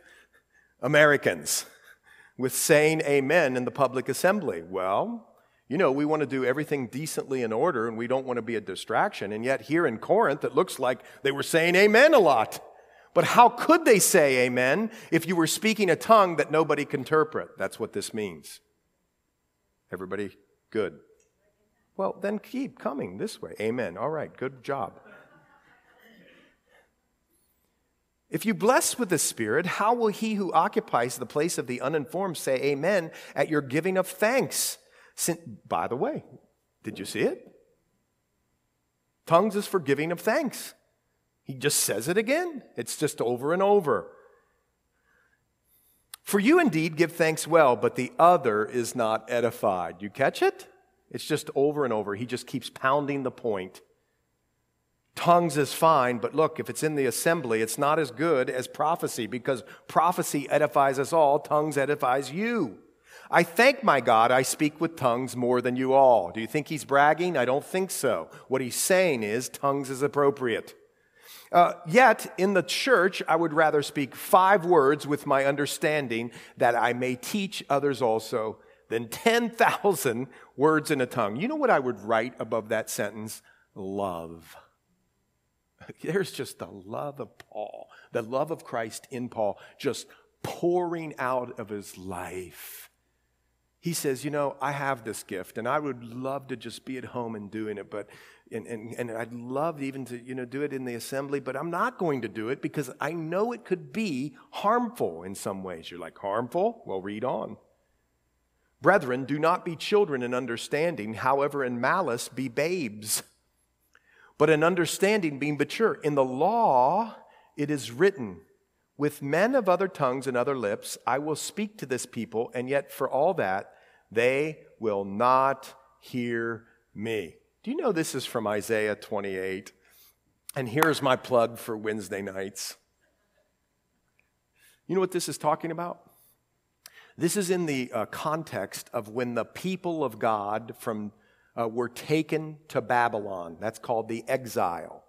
[0.81, 1.67] Americans,
[2.39, 4.63] with saying amen in the public assembly?
[4.63, 5.34] Well,
[5.69, 8.43] you know, we want to do everything decently in order and we don't want to
[8.43, 9.33] be a distraction.
[9.33, 12.61] And yet, here in Corinth, it looks like they were saying amen a lot.
[13.15, 17.01] But how could they say amen if you were speaking a tongue that nobody can
[17.01, 17.57] interpret?
[17.57, 18.61] That's what this means.
[19.93, 20.37] Everybody
[20.71, 20.99] good?
[21.97, 23.55] Well, then keep coming this way.
[23.61, 23.97] Amen.
[23.97, 25.01] All right, good job.
[28.29, 31.81] If you bless with the Spirit, how will he who occupies the place of the
[31.81, 34.79] uninformed say amen at your giving of thanks?
[35.69, 36.25] By the way,
[36.83, 37.51] Did you see it?
[39.27, 40.75] Tongues is for giving of thanks.
[41.45, 42.63] He just says it again.
[42.77, 44.11] It's just over and over.
[46.23, 49.97] For you indeed give thanks well, but the other is not edified.
[50.01, 50.67] You catch it?
[51.11, 52.15] It's just over and over.
[52.15, 53.83] He just keeps pounding the point.
[55.15, 58.67] Tongues is fine, but look, if it's in the assembly, it's not as good as
[58.67, 62.79] prophecy because prophecy edifies us all, tongues edifies you.
[63.31, 66.31] I thank my God I speak with tongues more than you all.
[66.31, 67.37] Do you think he's bragging?
[67.37, 68.29] I don't think so.
[68.49, 70.75] What he's saying is tongues is appropriate.
[71.51, 76.75] Uh, yet, in the church, I would rather speak five words with my understanding that
[76.75, 78.59] I may teach others also
[78.89, 81.37] than 10,000 words in a tongue.
[81.37, 83.41] You know what I would write above that sentence?
[83.75, 84.57] Love.
[86.03, 90.07] There's just the love of Paul, the love of Christ in Paul, just
[90.43, 92.91] pouring out of his life.
[93.85, 96.97] He says, You know, I have this gift, and I would love to just be
[96.97, 98.09] at home and doing it, but
[98.51, 101.55] and, and, and I'd love even to, you know, do it in the assembly, but
[101.55, 105.63] I'm not going to do it because I know it could be harmful in some
[105.63, 105.91] ways.
[105.91, 106.83] You're like, harmful?
[106.87, 107.59] Well, read on.
[108.81, 113.23] Brethren, do not be children in understanding, however, in malice be babes,
[114.39, 115.99] but in understanding being mature.
[116.03, 117.17] In the law,
[117.55, 118.41] it is written,
[118.97, 122.69] with men of other tongues and other lips, I will speak to this people, and
[122.69, 123.73] yet for all that,
[124.11, 127.37] they will not hear me.
[127.63, 129.73] Do you know this is from Isaiah 28?
[130.55, 132.77] And here's my plug for Wednesday nights.
[134.87, 136.11] You know what this is talking about?
[137.17, 141.13] This is in the uh, context of when the people of God from,
[141.59, 143.57] uh, were taken to Babylon.
[143.61, 145.04] That's called the exile.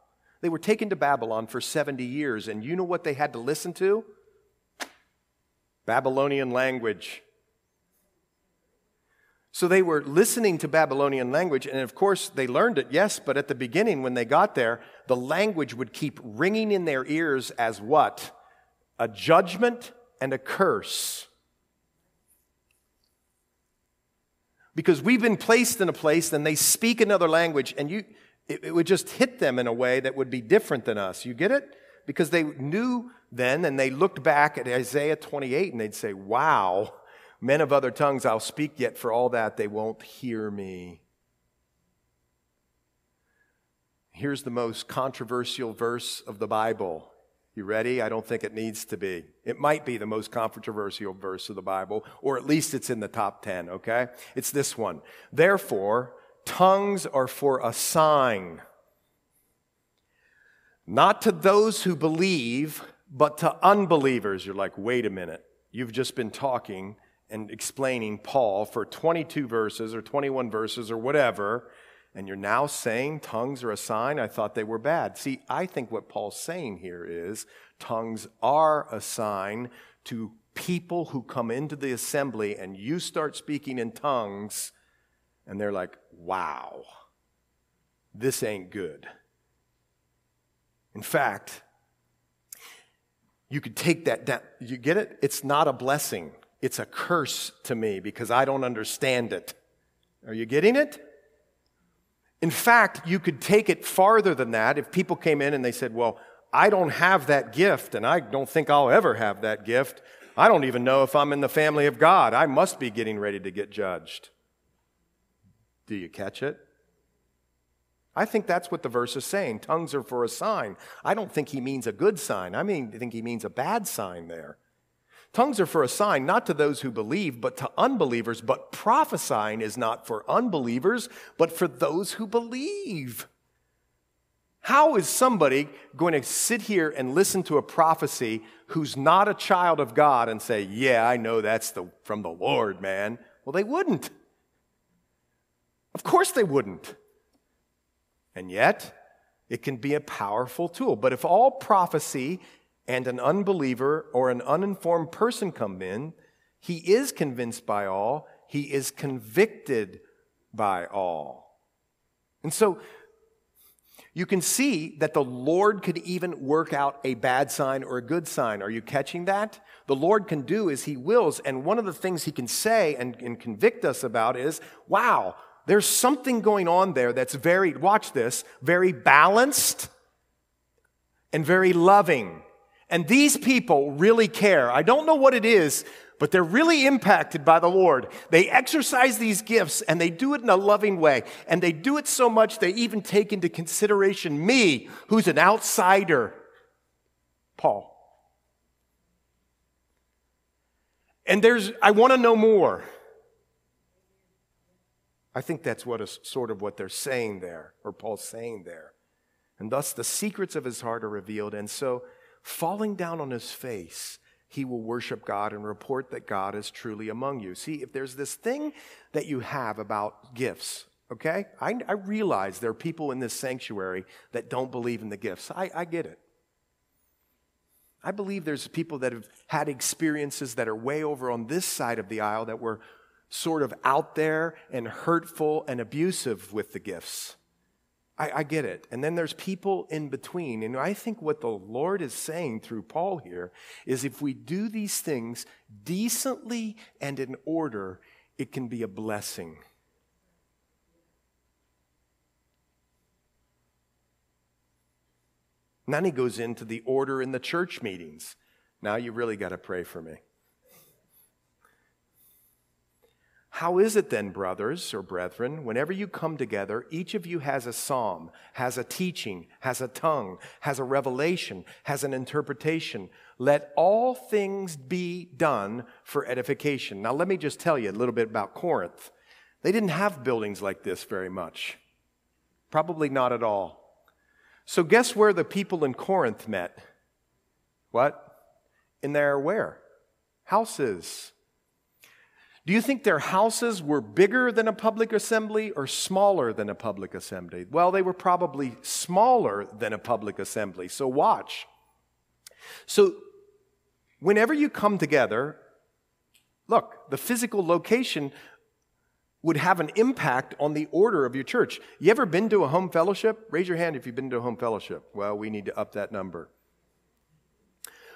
[0.46, 3.40] They were taken to Babylon for 70 years, and you know what they had to
[3.40, 4.06] listen to?
[5.88, 7.24] Babylonian language.
[9.52, 13.38] So they were listening to Babylonian language, and of course they learned it, yes, but
[13.38, 17.50] at the beginning, when they got there, the language would keep ringing in their ears
[17.50, 18.30] as what?
[19.00, 21.26] A judgment and a curse.
[24.76, 28.04] Because we've been placed in a place, and they speak another language, and you,
[28.48, 31.26] it, it would just hit them in a way that would be different than us.
[31.26, 31.76] You get it?
[32.06, 36.94] Because they knew then, and they looked back at Isaiah 28, and they'd say, wow
[37.42, 41.02] Men of other tongues I'll speak, yet for all that they won't hear me.
[44.12, 47.12] Here's the most controversial verse of the Bible.
[47.54, 48.02] You ready?
[48.02, 49.26] I don't think it needs to be.
[49.44, 53.00] It might be the most controversial verse of the Bible, or at least it's in
[53.00, 54.08] the top 10, okay?
[54.36, 55.02] It's this one.
[55.32, 56.14] Therefore,
[56.46, 58.62] tongues are for a sign,
[60.88, 64.46] not to those who believe, but to unbelievers.
[64.46, 65.44] You're like, wait a minute.
[65.72, 66.96] You've just been talking
[67.30, 71.72] and explaining Paul for 22 verses or 21 verses or whatever,
[72.14, 74.20] and you're now saying tongues are a sign?
[74.20, 75.18] I thought they were bad.
[75.18, 77.46] See, I think what Paul's saying here is
[77.80, 79.70] tongues are a sign
[80.06, 84.72] to people who come into the assembly and you start speaking in tongues,
[85.48, 86.84] and they're like, wow,
[88.14, 89.08] this ain't good.
[90.94, 91.62] In fact,
[93.50, 94.40] you could take that down.
[94.60, 95.20] You get it?
[95.22, 96.32] It's not a blessing.
[96.62, 99.54] It's a curse to me because I don't understand it.
[100.26, 101.00] Are you getting it?
[102.42, 104.78] In fact, you could take it farther than that.
[104.78, 106.20] If people came in and they said, Well,
[106.52, 110.02] I don't have that gift, and I don't think I'll ever have that gift.
[110.38, 112.34] I don't even know if I'm in the family of God.
[112.34, 114.30] I must be getting ready to get judged.
[115.88, 116.60] Do you catch it?
[118.16, 119.60] I think that's what the verse is saying.
[119.60, 120.78] Tongues are for a sign.
[121.04, 122.56] I don't think he means a good sign.
[122.56, 124.58] I mean, I think he means a bad sign there.
[125.34, 128.40] Tongues are for a sign, not to those who believe, but to unbelievers.
[128.40, 133.28] But prophesying is not for unbelievers, but for those who believe.
[134.62, 135.68] How is somebody
[135.98, 140.30] going to sit here and listen to a prophecy who's not a child of God
[140.30, 143.20] and say, Yeah, I know that's the, from the Lord, man?
[143.44, 144.10] Well, they wouldn't.
[145.96, 146.94] Of course they wouldn't.
[148.36, 148.94] And yet,
[149.48, 150.98] it can be a powerful tool.
[150.98, 152.42] But if all prophecy
[152.86, 156.14] and an unbeliever or an uninformed person come in,
[156.60, 160.02] he is convinced by all, he is convicted
[160.54, 161.62] by all.
[162.44, 162.80] And so
[164.14, 168.02] you can see that the Lord could even work out a bad sign or a
[168.02, 168.62] good sign.
[168.62, 169.62] Are you catching that?
[169.88, 171.40] The Lord can do as he wills.
[171.40, 175.36] And one of the things he can say and, and convict us about is wow,
[175.66, 179.90] there's something going on there that's very, watch this, very balanced
[181.34, 182.44] and very loving
[182.90, 184.72] And these people really care.
[184.72, 185.86] I don't know what it is,
[186.20, 188.08] but they're really impacted by the Lord.
[188.30, 191.24] They exercise these gifts and they do it in a loving way.
[191.48, 196.34] And they do it so much they even take into consideration me, who's an outsider.
[197.58, 197.92] Paul.
[201.26, 202.84] And there's, I want to know more.
[205.36, 208.94] I think that's what is sort of what they're saying there, or Paul's saying there.
[209.60, 211.54] And thus the secrets of his heart are revealed.
[211.54, 212.04] And so,
[212.42, 214.18] falling down on his face,
[214.48, 217.54] he will worship God and report that God is truly among you.
[217.54, 218.72] See, if there's this thing
[219.12, 221.46] that you have about gifts, okay?
[221.60, 225.52] I, I realize there are people in this sanctuary that don't believe in the gifts.
[225.52, 226.20] I, I get it.
[228.04, 232.00] I believe there's people that have had experiences that are way over on this side
[232.00, 232.80] of the aisle that were
[233.36, 237.36] sort of out there and hurtful and abusive with the gifts.
[238.18, 238.88] I, I, get it.
[238.92, 240.64] And then there's people in between.
[240.64, 243.52] And I think what the Lord is saying through Paul here
[243.86, 245.46] is if we do these things
[245.84, 248.00] decently and in order,
[248.38, 249.58] it can be a blessing.
[255.86, 258.38] And then he goes into the order in the church meetings.
[258.82, 260.16] Now you really got to pray for me.
[263.56, 267.66] How is it then, brothers or brethren, whenever you come together, each of you has
[267.66, 273.10] a psalm, has a teaching, has a tongue, has a revelation, has an interpretation?
[273.38, 277.02] Let all things be done for edification.
[277.02, 279.10] Now, let me just tell you a little bit about Corinth.
[279.62, 281.78] They didn't have buildings like this very much,
[282.72, 284.04] probably not at all.
[284.66, 286.80] So, guess where the people in Corinth met?
[287.92, 288.36] What?
[289.02, 289.80] In their where?
[290.44, 291.32] Houses.
[292.66, 296.76] Do you think their houses were bigger than a public assembly or smaller than a
[296.76, 297.66] public assembly?
[297.70, 300.88] Well, they were probably smaller than a public assembly.
[300.88, 301.68] So watch.
[302.88, 303.14] So,
[304.20, 305.58] whenever you come together,
[306.68, 308.32] look, the physical location
[309.44, 311.80] would have an impact on the order of your church.
[312.00, 313.48] You ever been to a home fellowship?
[313.52, 315.04] Raise your hand if you've been to a home fellowship.
[315.14, 316.50] Well, we need to up that number.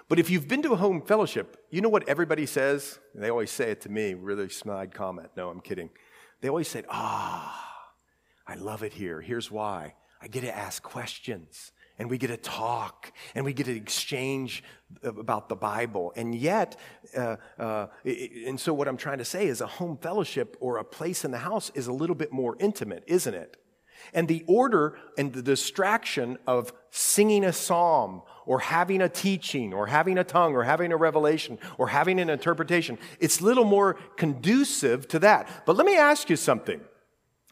[0.10, 3.00] But if you've been to a home fellowship, you know what everybody says?
[3.14, 5.30] They always say it to me, really snide comment.
[5.38, 5.92] No, I'm kidding.
[6.42, 7.94] They always say, Ah,
[8.48, 9.22] I love it here.
[9.22, 9.94] Here's why.
[10.20, 14.64] I get to ask questions and we get to talk and we get to exchange
[15.04, 16.12] about the Bible.
[16.16, 16.80] And yet,
[17.16, 20.84] uh, uh, and so what I'm trying to say is a home fellowship or a
[20.84, 23.58] place in the house is a little bit more intimate, isn't it?
[24.14, 29.86] And the order and the distraction of singing a psalm or having a teaching or
[29.86, 35.08] having a tongue or having a revelation or having an interpretation, it's little more conducive
[35.08, 35.48] to that.
[35.68, 36.82] But let me ask you something.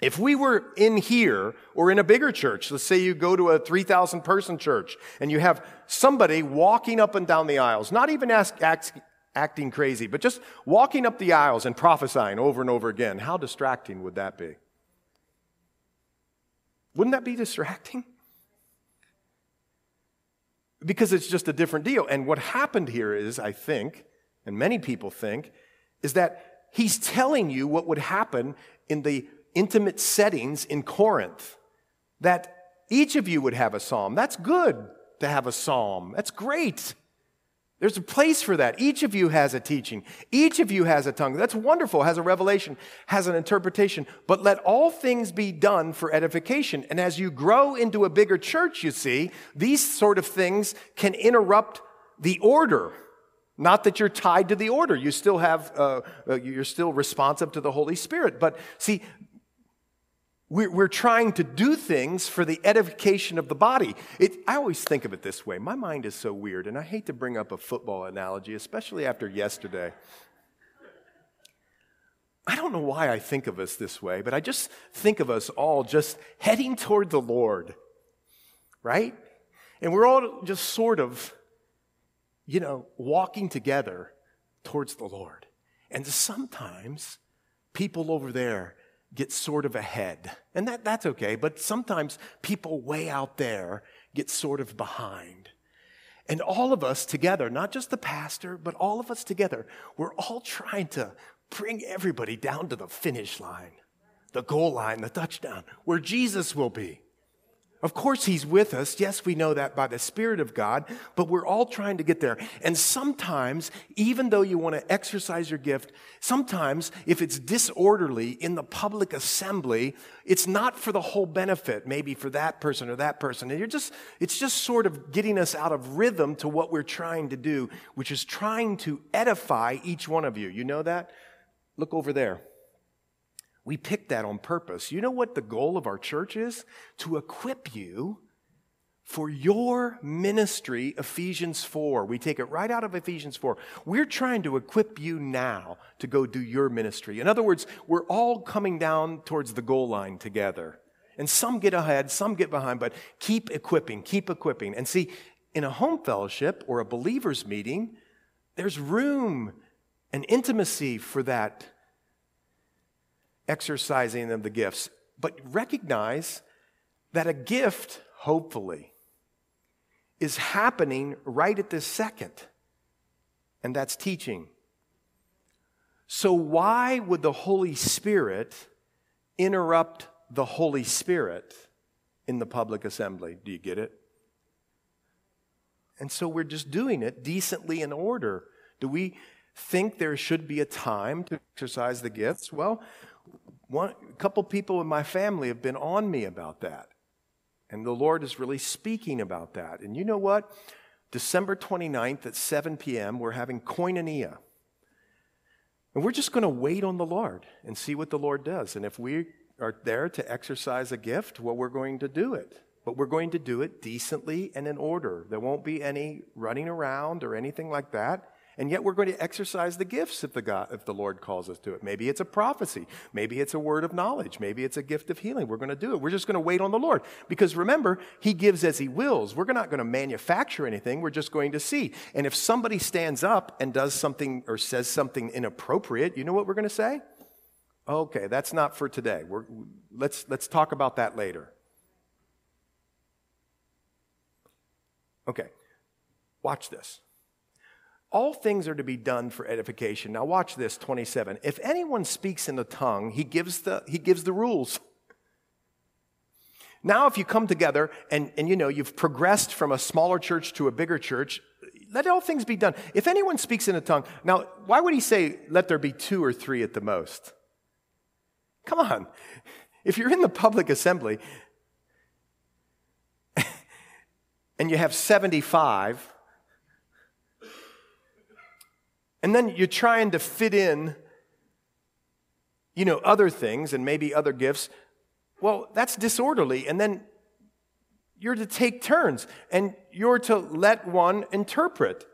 [0.01, 3.49] If we were in here or in a bigger church, let's say you go to
[3.49, 8.09] a 3,000 person church and you have somebody walking up and down the aisles, not
[8.09, 8.95] even ask, ask,
[9.35, 13.37] acting crazy, but just walking up the aisles and prophesying over and over again, how
[13.37, 14.55] distracting would that be?
[16.95, 18.03] Wouldn't that be distracting?
[20.85, 22.05] Because it's just a different deal.
[22.07, 24.05] And what happened here is, I think,
[24.45, 25.51] and many people think,
[26.03, 28.55] is that he's telling you what would happen
[28.87, 31.57] in the intimate settings in Corinth.
[32.21, 32.55] That
[32.89, 34.15] each of you would have a psalm.
[34.15, 34.87] That's good
[35.19, 36.13] to have a psalm.
[36.15, 36.93] That's great.
[37.79, 38.79] There's a place for that.
[38.79, 40.03] Each of you has a teaching.
[40.31, 41.33] Each of you has a tongue.
[41.33, 42.75] That's wonderful, has a revelation,
[43.05, 44.07] has an interpretation.
[44.25, 46.85] But let all things be done for edification.
[46.89, 51.13] And as you grow into a bigger church, you see, these sort of things can
[51.13, 51.81] interrupt
[52.19, 52.93] the order.
[53.59, 54.95] Not that you're tied to the order.
[54.95, 58.39] You still have, uh, uh you're still responsive to the Holy Spirit.
[58.39, 59.03] But see,
[60.49, 63.95] we're, we're trying to do things for the edification of the body.
[64.19, 65.57] It, I always think of it this way.
[65.57, 69.05] My mind is so weird, and I hate to bring up a football analogy, especially
[69.05, 69.93] after yesterday.
[72.47, 75.29] I don't know why I think of us this way, but I just think of
[75.29, 77.75] us all just heading toward the Lord,
[78.81, 79.13] right?
[79.81, 81.33] And we're all just sort of,
[82.45, 84.13] you know, walking together
[84.63, 85.45] towards the Lord.
[85.91, 87.17] And sometimes
[87.73, 88.76] people over there
[89.13, 90.31] get sort of ahead.
[90.53, 93.83] And that, that's okay, but sometimes people way out there
[94.13, 95.49] get sort of behind.
[96.29, 100.13] And all of us together, not just the pastor, but all of us together, we're
[100.15, 101.13] all trying to
[101.49, 103.71] bring everybody down to the finish line,
[104.33, 107.01] the goal line, the touchdown, where Jesus will be.
[107.83, 108.99] Of course, He's with us.
[108.99, 112.19] Yes, we know that by the Spirit of God, but we're all trying to get
[112.19, 112.37] there.
[112.63, 118.55] And sometimes, even though you want to exercise your gift, sometimes if it's disorderly in
[118.55, 123.19] the public assembly, it's not for the whole benefit, maybe for that person or that
[123.19, 123.51] person.
[123.51, 126.81] And you're just, it's just sort of getting us out of rhythm to what we're
[126.81, 130.49] trying to do, which is trying to edify each one of you.
[130.49, 131.11] You know that?
[131.77, 132.41] Look over there.
[133.67, 134.93] We picked that on purpose.
[134.93, 136.63] You know what the goal of our church is?
[136.99, 138.19] To equip you
[139.03, 142.05] for your ministry, Ephesians 4.
[142.05, 143.57] We take it right out of Ephesians 4.
[143.83, 147.19] We're trying to equip you now to go do your ministry.
[147.19, 150.79] In other words, we're all coming down towards the goal line together.
[151.17, 154.75] And some get ahead, some get behind, but keep equipping, keep equipping.
[154.75, 155.09] And see,
[155.53, 157.97] in a home fellowship or a believer's meeting,
[158.55, 159.51] there's room
[160.13, 161.65] and intimacy for that
[163.47, 164.89] exercising of the gifts.
[165.19, 166.41] But recognize
[167.13, 168.93] that a gift, hopefully,
[170.19, 172.33] is happening right at this second,
[173.63, 174.47] and that's teaching.
[176.07, 178.67] So, why would the Holy Spirit
[179.37, 181.53] interrupt the Holy Spirit
[182.27, 183.37] in the public assembly?
[183.43, 183.91] Do you get it?
[185.99, 188.45] And so we're just doing it decently in order.
[188.79, 189.17] Do we
[189.55, 192.53] think there should be a time to exercise the gifts?
[192.53, 192.83] Well,
[193.67, 196.87] one, a couple people in my family have been on me about that.
[197.69, 199.81] And the Lord is really speaking about that.
[199.81, 200.51] And you know what?
[201.11, 204.37] December 29th at 7 p.m., we're having koinonia.
[205.93, 208.75] And we're just going to wait on the Lord and see what the Lord does.
[208.75, 209.25] And if we
[209.59, 212.61] are there to exercise a gift, well, we're going to do it.
[212.85, 215.25] But we're going to do it decently and in order.
[215.29, 218.29] There won't be any running around or anything like that.
[218.59, 221.47] And yet we're going to exercise the gifts if the, God, if the Lord calls
[221.47, 221.83] us to it.
[221.83, 222.87] Maybe it's a prophecy.
[223.13, 224.39] Maybe it's a word of knowledge.
[224.39, 225.47] Maybe it's a gift of healing.
[225.47, 226.01] We're going to do it.
[226.01, 227.03] We're just going to wait on the Lord.
[227.29, 229.35] Because remember, He gives as He wills.
[229.35, 231.01] We're not going to manufacture anything.
[231.01, 231.93] We're just going to see.
[232.15, 236.47] And if somebody stands up and does something or says something inappropriate, you know what
[236.47, 237.01] we're going to say?
[237.87, 239.23] Okay, that's not for today.
[239.23, 239.45] We're,
[239.95, 241.53] let's, let's talk about that later.
[245.27, 245.49] Okay,
[246.41, 247.01] watch this.
[248.09, 250.13] All things are to be done for edification.
[250.13, 251.39] Now watch this 27.
[251.43, 254.79] If anyone speaks in a tongue, he gives the he gives the rules.
[256.83, 260.53] Now if you come together and and you know you've progressed from a smaller church
[260.53, 261.41] to a bigger church,
[261.93, 262.75] let all things be done.
[262.93, 266.23] If anyone speaks in a tongue, now why would he say let there be two
[266.23, 267.33] or three at the most?
[268.65, 269.07] Come on.
[269.83, 271.19] If you're in the public assembly
[274.59, 276.13] and you have 75
[279.27, 280.95] And then you're trying to fit in,
[282.75, 284.69] you know, other things and maybe other gifts.
[285.41, 286.65] Well, that's disorderly.
[286.65, 287.01] And then
[288.17, 292.07] you're to take turns and you're to let one interpret.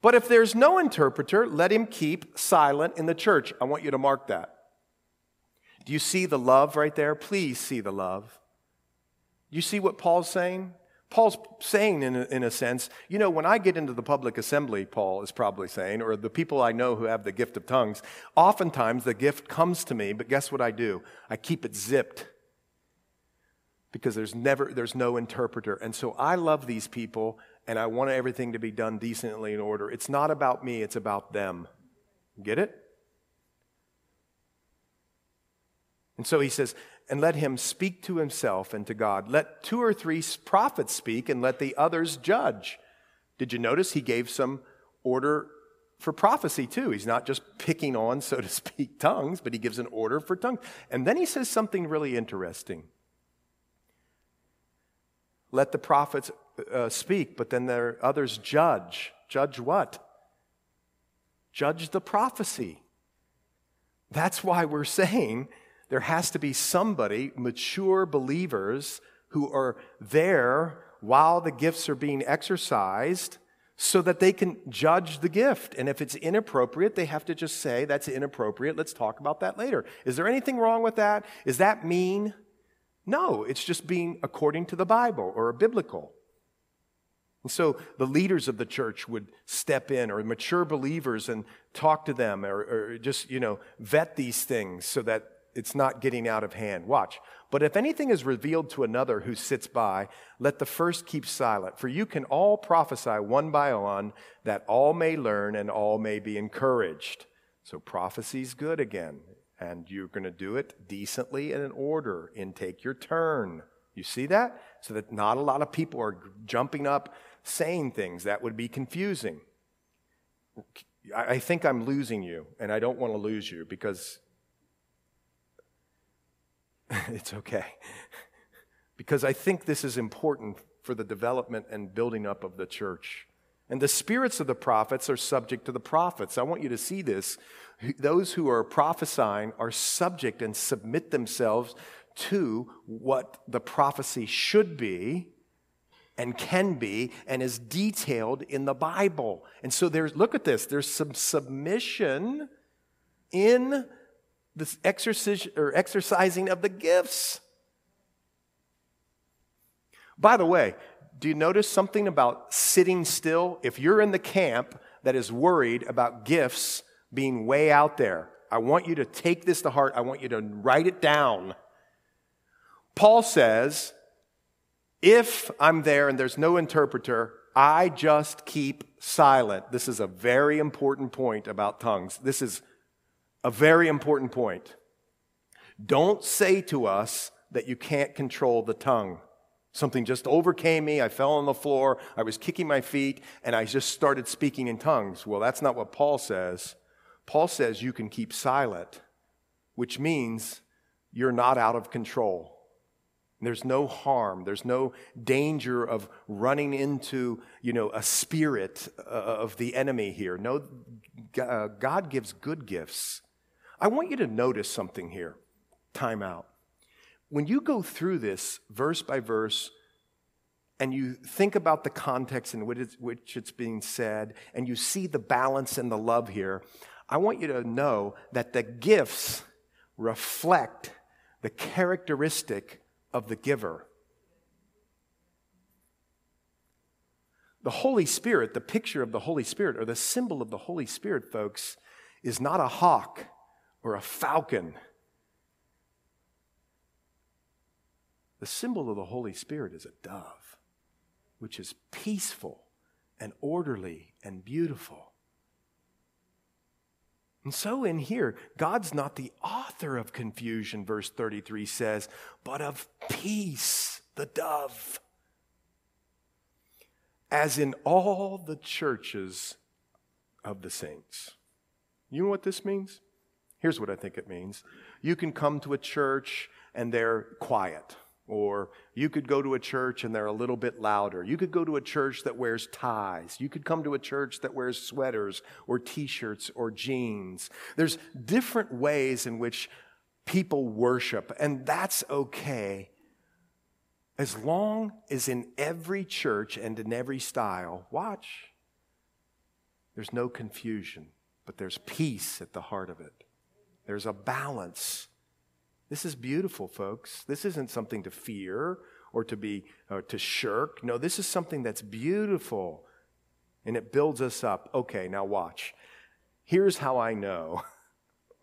[0.00, 3.52] But if there's no interpreter, let him keep silent in the church.
[3.60, 4.54] I want you to mark that.
[5.84, 7.16] Do you see the love right there?
[7.16, 8.38] Please see the love.
[9.50, 10.74] You see what Paul's saying?
[11.10, 14.36] Paul's saying, in a, in a sense, you know, when I get into the public
[14.36, 17.64] assembly, Paul is probably saying, or the people I know who have the gift of
[17.64, 18.02] tongues,
[18.36, 21.02] oftentimes the gift comes to me, but guess what I do?
[21.30, 22.26] I keep it zipped.
[23.90, 25.74] Because there's never there's no interpreter.
[25.76, 29.60] And so i love these people and i want everything to be done decently in
[29.60, 29.90] order.
[29.90, 31.66] It's not about me it's about them.
[32.42, 32.76] Get it?
[36.18, 36.74] And so he says
[37.08, 39.28] and let him speak to himself and to God.
[39.28, 42.78] Let two or three prophets speak and let the others judge.
[43.38, 44.60] Did you notice he gave some
[45.04, 45.46] order
[45.98, 46.90] for prophecy too?
[46.90, 50.36] He's not just picking on, so to speak, tongues, but he gives an order for
[50.36, 50.60] tongues.
[50.90, 52.84] And then he says something really interesting.
[55.50, 56.30] Let the prophets
[56.72, 59.12] uh, speak, but then there others judge.
[59.28, 60.04] Judge what?
[61.52, 62.82] Judge the prophecy.
[64.10, 65.48] That's why we're saying
[65.88, 72.22] there has to be somebody, mature believers, who are there while the gifts are being
[72.26, 73.38] exercised
[73.76, 75.74] so that they can judge the gift.
[75.76, 78.76] And if it's inappropriate, they have to just say, that's inappropriate.
[78.76, 79.84] Let's talk about that later.
[80.04, 81.24] Is there anything wrong with that?
[81.44, 82.34] Is that mean?
[83.06, 86.12] No, it's just being according to the Bible or biblical.
[87.44, 92.04] And so the leaders of the church would step in or mature believers and talk
[92.06, 96.28] to them or, or just, you know, vet these things so that it's not getting
[96.28, 96.86] out of hand.
[96.86, 97.20] Watch.
[97.50, 101.78] But if anything is revealed to another who sits by, let the first keep silent.
[101.78, 104.12] For you can all prophesy one by one,
[104.44, 107.26] that all may learn and all may be encouraged.
[107.64, 109.20] So prophecy's good again.
[109.58, 113.62] And you're going to do it decently and in order and take your turn.
[113.94, 114.60] You see that?
[114.80, 118.68] So that not a lot of people are jumping up saying things that would be
[118.68, 119.40] confusing.
[121.16, 124.18] I think I'm losing you, and I don't want to lose you because
[127.08, 127.64] it's okay.
[128.96, 133.26] because I think this is important for the development and building up of the church.
[133.70, 136.38] And the spirits of the prophets are subject to the prophets.
[136.38, 137.36] I want you to see this.
[137.98, 141.74] Those who are prophesying are subject and submit themselves
[142.16, 145.28] to what the prophecy should be
[146.16, 149.44] and can be and is detailed in the Bible.
[149.62, 152.48] And so there's, look at this, there's some submission
[153.30, 153.84] in
[154.58, 157.40] this exercise or exercising of the gifts.
[160.18, 160.74] By the way,
[161.18, 163.58] do you notice something about sitting still?
[163.62, 166.82] If you're in the camp that is worried about gifts
[167.12, 169.92] being way out there, I want you to take this to heart.
[169.96, 171.54] I want you to write it down.
[172.94, 173.92] Paul says,
[175.02, 179.70] if I'm there and there's no interpreter, I just keep silent.
[179.70, 182.18] This is a very important point about tongues.
[182.18, 182.62] This is
[183.48, 184.76] a very important point.
[185.82, 189.20] Don't say to us that you can't control the tongue.
[189.72, 191.00] Something just overcame me.
[191.00, 191.96] I fell on the floor.
[192.14, 195.26] I was kicking my feet and I just started speaking in tongues.
[195.26, 196.74] Well, that's not what Paul says.
[197.24, 199.00] Paul says you can keep silent,
[199.76, 200.60] which means
[201.10, 202.54] you're not out of control.
[203.40, 204.44] There's no harm.
[204.44, 204.92] There's no
[205.24, 209.08] danger of running into, you know, a spirit uh,
[209.44, 210.36] of the enemy here.
[210.36, 210.64] No,
[211.40, 213.22] uh, God gives good gifts.
[213.80, 215.36] I want you to notice something here.
[215.94, 216.46] Time out.
[217.28, 219.70] When you go through this verse by verse,
[220.80, 224.76] and you think about the context in which it's, which it's being said, and you
[224.76, 226.62] see the balance and the love here,
[227.08, 229.42] I want you to know that the gifts
[229.96, 230.92] reflect
[231.42, 233.86] the characteristic of the giver.
[237.64, 240.86] The Holy Spirit, the picture of the Holy Spirit, or the symbol of the Holy
[240.86, 241.76] Spirit, folks,
[242.22, 243.24] is not a hawk
[243.82, 244.74] or a falcon.
[248.40, 250.56] The symbol of the Holy Spirit is a dove,
[251.38, 252.64] which is peaceful
[253.20, 255.12] and orderly and beautiful.
[257.44, 262.08] And so in here, God's not the author of confusion, verse 33 says,
[262.44, 265.00] but of peace, the dove.
[267.30, 269.56] As in all the churches
[270.44, 271.32] of the saints.
[272.10, 273.00] You know what this means?
[273.60, 274.62] Here's what I think it means.
[275.02, 277.96] You can come to a church and they're quiet.
[278.26, 281.24] Or you could go to a church and they're a little bit louder.
[281.24, 283.36] You could go to a church that wears ties.
[283.40, 287.48] You could come to a church that wears sweaters or t shirts or jeans.
[287.76, 289.70] There's different ways in which
[290.26, 292.90] people worship, and that's okay
[294.18, 298.52] as long as in every church and in every style, watch,
[299.94, 301.06] there's no confusion,
[301.46, 303.24] but there's peace at the heart of it.
[303.88, 305.08] There's a balance
[305.88, 307.22] this is beautiful, folks.
[307.24, 308.78] This isn't something to fear
[309.12, 310.84] or to be or to shirk.
[310.84, 312.84] No, this is something that's beautiful
[313.64, 314.68] and it builds us up.
[314.74, 315.74] Okay, now watch.
[316.44, 317.62] Here's how I know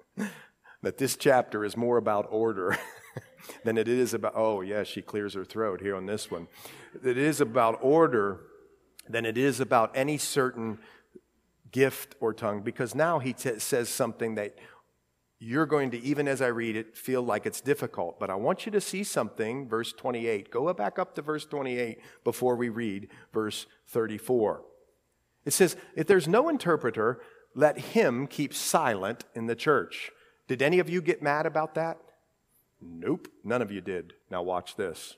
[0.81, 2.77] that this chapter is more about order
[3.63, 6.47] than it is about, oh, yeah, she clears her throat here on this one.
[7.03, 8.41] It is about order
[9.07, 10.79] than it is about any certain
[11.71, 14.55] gift or tongue because now he t- says something that
[15.45, 18.19] you're going to, even as I read it, feel like it's difficult.
[18.19, 20.49] But I want you to see something, verse 28.
[20.49, 24.63] Go back up to verse 28 before we read verse 34.
[25.45, 27.21] It says, If there's no interpreter,
[27.53, 30.09] let him keep silent in the church.
[30.47, 31.99] Did any of you get mad about that?
[32.81, 34.13] Nope, none of you did.
[34.31, 35.15] Now watch this.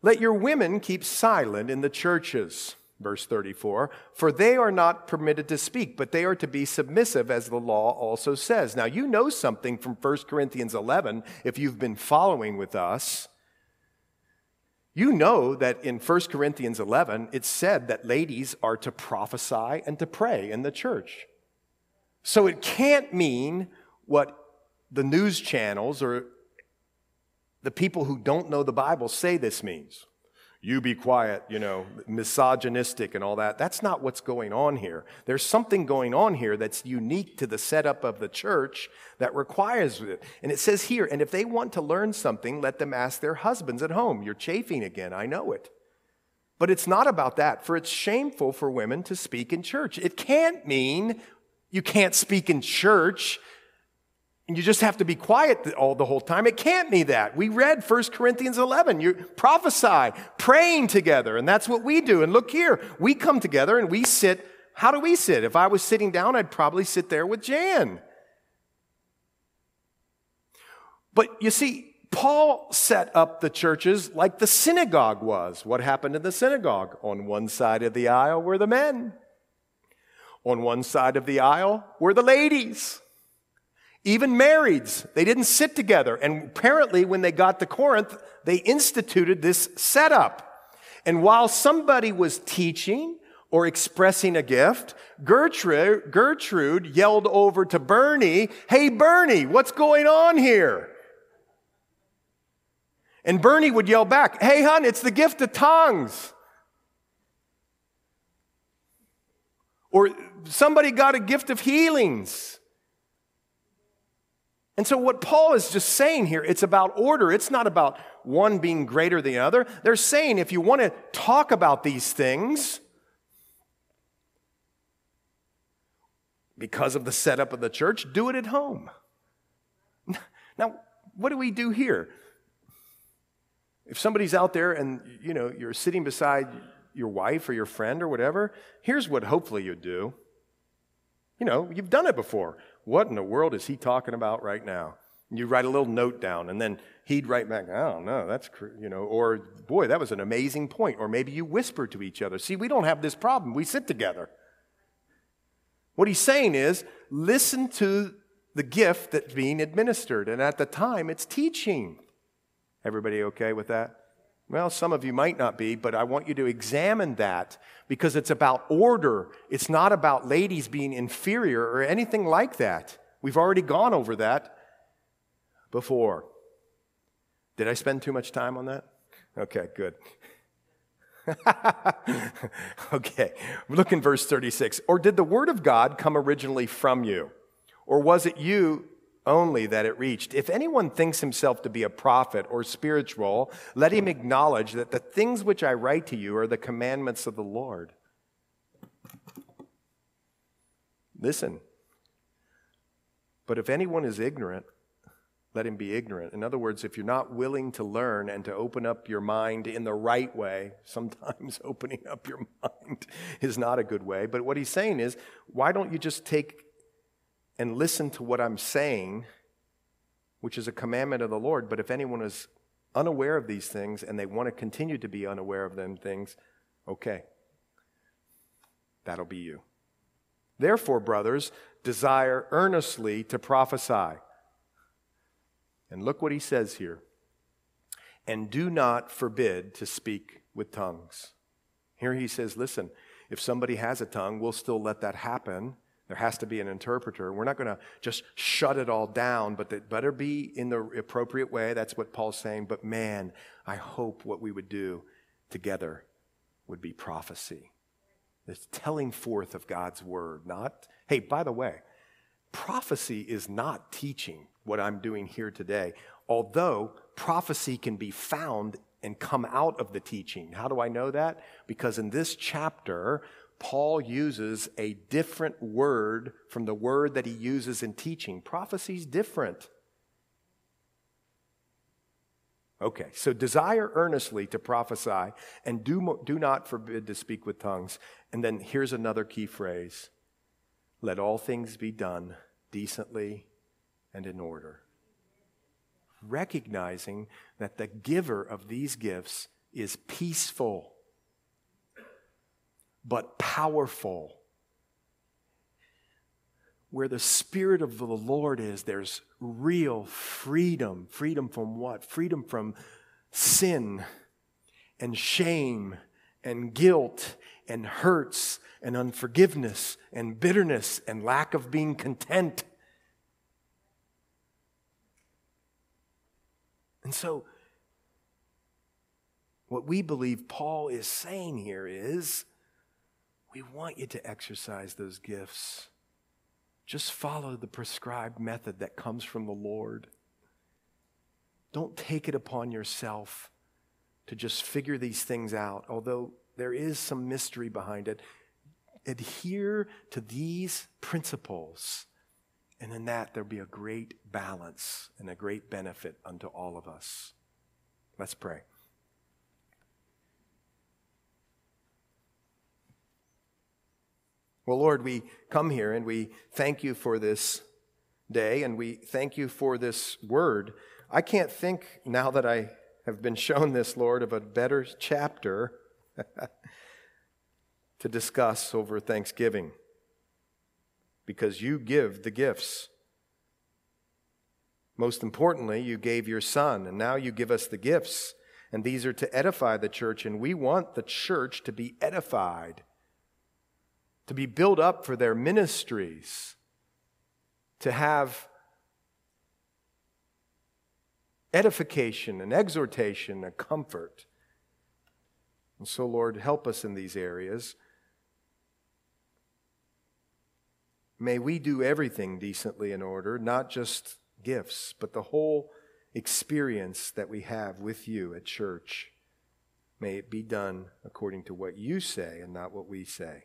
[0.00, 5.48] Let your women keep silent in the churches verse 34 for they are not permitted
[5.48, 8.74] to speak but they are to be submissive as the law also says.
[8.74, 13.28] Now you know something from 1 corinthians 11 if you've been following with us.
[14.94, 19.98] You know that in 1 corinthians 11 it said that ladies are to prophesy and
[19.98, 21.26] to pray in the church.
[22.22, 23.68] So it can't mean
[24.06, 24.36] what
[24.90, 26.26] the news channels or
[27.62, 30.06] the people who don't know the bible say this means
[30.66, 33.56] you be quiet, you know, misogynistic and all that.
[33.56, 35.04] That's not what's going on here.
[35.24, 38.88] There's something going on here that's unique to the setup of the church
[39.18, 40.24] that requires it.
[40.42, 43.34] And it says here, and if they want to learn something, let them ask their
[43.34, 44.24] husbands at home.
[44.24, 45.70] You're chafing again, I know it.
[46.58, 49.98] But it's not about that, for it's shameful for women to speak in church.
[49.98, 51.20] It can't mean
[51.70, 53.38] you can't speak in church
[54.54, 56.46] you just have to be quiet all the whole time.
[56.46, 57.36] It can't be that.
[57.36, 59.00] We read 1 Corinthians 11.
[59.00, 62.22] You prophesy, praying together, and that's what we do.
[62.22, 64.46] And look here, we come together and we sit.
[64.74, 65.42] How do we sit?
[65.42, 68.00] If I was sitting down, I'd probably sit there with Jan.
[71.12, 75.66] But you see, Paul set up the churches like the synagogue was.
[75.66, 76.96] What happened in the synagogue?
[77.02, 79.12] On one side of the aisle were the men,
[80.44, 83.00] on one side of the aisle were the ladies.
[84.06, 86.14] Even marrieds, they didn't sit together.
[86.14, 90.70] And apparently, when they got to Corinth, they instituted this setup.
[91.04, 93.18] And while somebody was teaching
[93.50, 94.94] or expressing a gift,
[95.24, 100.88] Gertrude, Gertrude yelled over to Bernie, Hey, Bernie, what's going on here?
[103.24, 106.32] And Bernie would yell back, Hey, hon, it's the gift of tongues.
[109.90, 110.10] Or
[110.44, 112.55] somebody got a gift of healings.
[114.76, 117.32] And so, what Paul is just saying here, it's about order.
[117.32, 119.66] It's not about one being greater than the other.
[119.82, 122.80] They're saying if you want to talk about these things,
[126.58, 128.90] because of the setup of the church, do it at home.
[130.58, 130.76] Now,
[131.14, 132.08] what do we do here?
[133.84, 136.48] If somebody's out there and you know you're sitting beside
[136.94, 140.14] your wife or your friend or whatever, here's what hopefully you do.
[141.38, 142.56] You know, you've done it before.
[142.86, 144.94] What in the world is he talking about right now?
[145.28, 148.28] And you write a little note down, and then he'd write back, I don't know,
[148.28, 148.48] that's,
[148.80, 150.98] you know, or boy, that was an amazing point.
[151.00, 152.38] Or maybe you whisper to each other.
[152.38, 153.54] See, we don't have this problem.
[153.54, 154.30] We sit together.
[155.96, 158.14] What he's saying is, listen to
[158.54, 160.28] the gift that's being administered.
[160.28, 161.98] And at the time, it's teaching.
[162.84, 163.96] Everybody okay with that?
[164.48, 168.14] Well, some of you might not be, but I want you to examine that because
[168.14, 169.28] it's about order.
[169.50, 172.96] It's not about ladies being inferior or anything like that.
[173.22, 174.56] We've already gone over that
[175.72, 176.26] before.
[177.56, 178.84] Did I spend too much time on that?
[179.36, 179.94] Okay, good.
[182.92, 183.32] okay,
[183.68, 184.80] look in verse 36.
[184.86, 187.32] Or did the word of God come originally from you?
[187.84, 188.84] Or was it you
[189.26, 190.34] only that it reached.
[190.34, 194.98] If anyone thinks himself to be a prophet or spiritual, let him acknowledge that the
[194.98, 197.92] things which I write to you are the commandments of the Lord.
[201.18, 201.60] Listen.
[203.46, 204.66] But if anyone is ignorant,
[205.54, 206.34] let him be ignorant.
[206.34, 209.66] In other words, if you're not willing to learn and to open up your mind
[209.66, 213.06] in the right way, sometimes opening up your mind
[213.40, 214.26] is not a good way.
[214.26, 215.16] But what he's saying is,
[215.46, 216.65] why don't you just take
[217.58, 219.24] and listen to what I'm saying,
[220.40, 221.68] which is a commandment of the Lord.
[221.68, 222.48] But if anyone is
[222.94, 226.36] unaware of these things and they want to continue to be unaware of them things,
[226.86, 227.24] okay,
[229.04, 229.62] that'll be you.
[230.58, 231.52] Therefore, brothers,
[231.82, 234.18] desire earnestly to prophesy.
[235.90, 237.00] And look what he says here.
[238.26, 241.32] And do not forbid to speak with tongues.
[241.94, 242.90] Here he says, listen,
[243.30, 245.76] if somebody has a tongue, we'll still let that happen
[246.08, 247.32] there has to be an interpreter.
[247.32, 250.80] We're not going to just shut it all down, but it better be in the
[250.96, 251.74] appropriate way.
[251.74, 252.66] That's what Paul's saying.
[252.66, 253.32] But man,
[253.66, 255.02] I hope what we would do
[255.50, 256.04] together
[256.68, 257.72] would be prophecy.
[258.46, 261.76] It's telling forth of God's word, not, hey, by the way,
[262.52, 265.92] prophecy is not teaching what I'm doing here today,
[266.28, 270.52] although prophecy can be found and come out of the teaching.
[270.52, 271.42] How do I know that?
[271.66, 273.22] Because in this chapter,
[273.58, 278.40] Paul uses a different word from the word that he uses in teaching.
[278.42, 279.68] Prophecy's different.
[282.80, 285.32] Okay, so desire earnestly to prophesy
[285.64, 287.98] and do, do not forbid to speak with tongues.
[288.32, 290.10] And then here's another key phrase
[291.00, 292.34] let all things be done
[292.70, 293.46] decently
[294.12, 294.80] and in order.
[296.22, 297.28] Recognizing
[297.58, 300.95] that the giver of these gifts is peaceful
[303.06, 304.36] but powerful.
[306.90, 311.06] Where the Spirit of the Lord is, there's real freedom.
[311.10, 312.04] Freedom from what?
[312.04, 312.74] Freedom from
[313.30, 314.04] sin
[314.98, 315.96] and shame
[316.42, 317.36] and guilt
[317.68, 322.64] and hurts and unforgiveness and bitterness and lack of being content.
[327.02, 327.44] And so,
[329.68, 332.44] what we believe Paul is saying here is
[333.56, 335.88] we want you to exercise those gifts.
[336.84, 340.08] Just follow the prescribed method that comes from the Lord.
[341.72, 343.50] Don't take it upon yourself
[344.26, 348.20] to just figure these things out, although there is some mystery behind it.
[349.06, 352.04] Adhere to these principles,
[352.78, 356.86] And in that, there'll be a great balance and a great benefit unto all of
[356.86, 357.32] us.
[358.18, 358.64] Let's pray.
[364.66, 367.62] Well, Lord, we come here and we thank you for this
[368.32, 370.72] day and we thank you for this word.
[371.08, 372.70] I can't think now that I
[373.06, 375.72] have been shown this, Lord, of a better chapter
[378.00, 379.70] to discuss over Thanksgiving
[381.26, 382.88] because you give the gifts.
[384.96, 388.34] Most importantly, you gave your son, and now you give us the gifts.
[388.72, 392.82] And these are to edify the church, and we want the church to be edified
[394.26, 396.56] to be built up for their ministries,
[397.78, 398.48] to have
[401.54, 404.26] edification and exhortation and comfort.
[405.78, 407.76] And so, Lord, help us in these areas.
[411.18, 415.70] May we do everything decently in order, not just gifts, but the whole
[416.14, 419.12] experience that we have with you at church.
[419.98, 423.44] May it be done according to what you say and not what we say.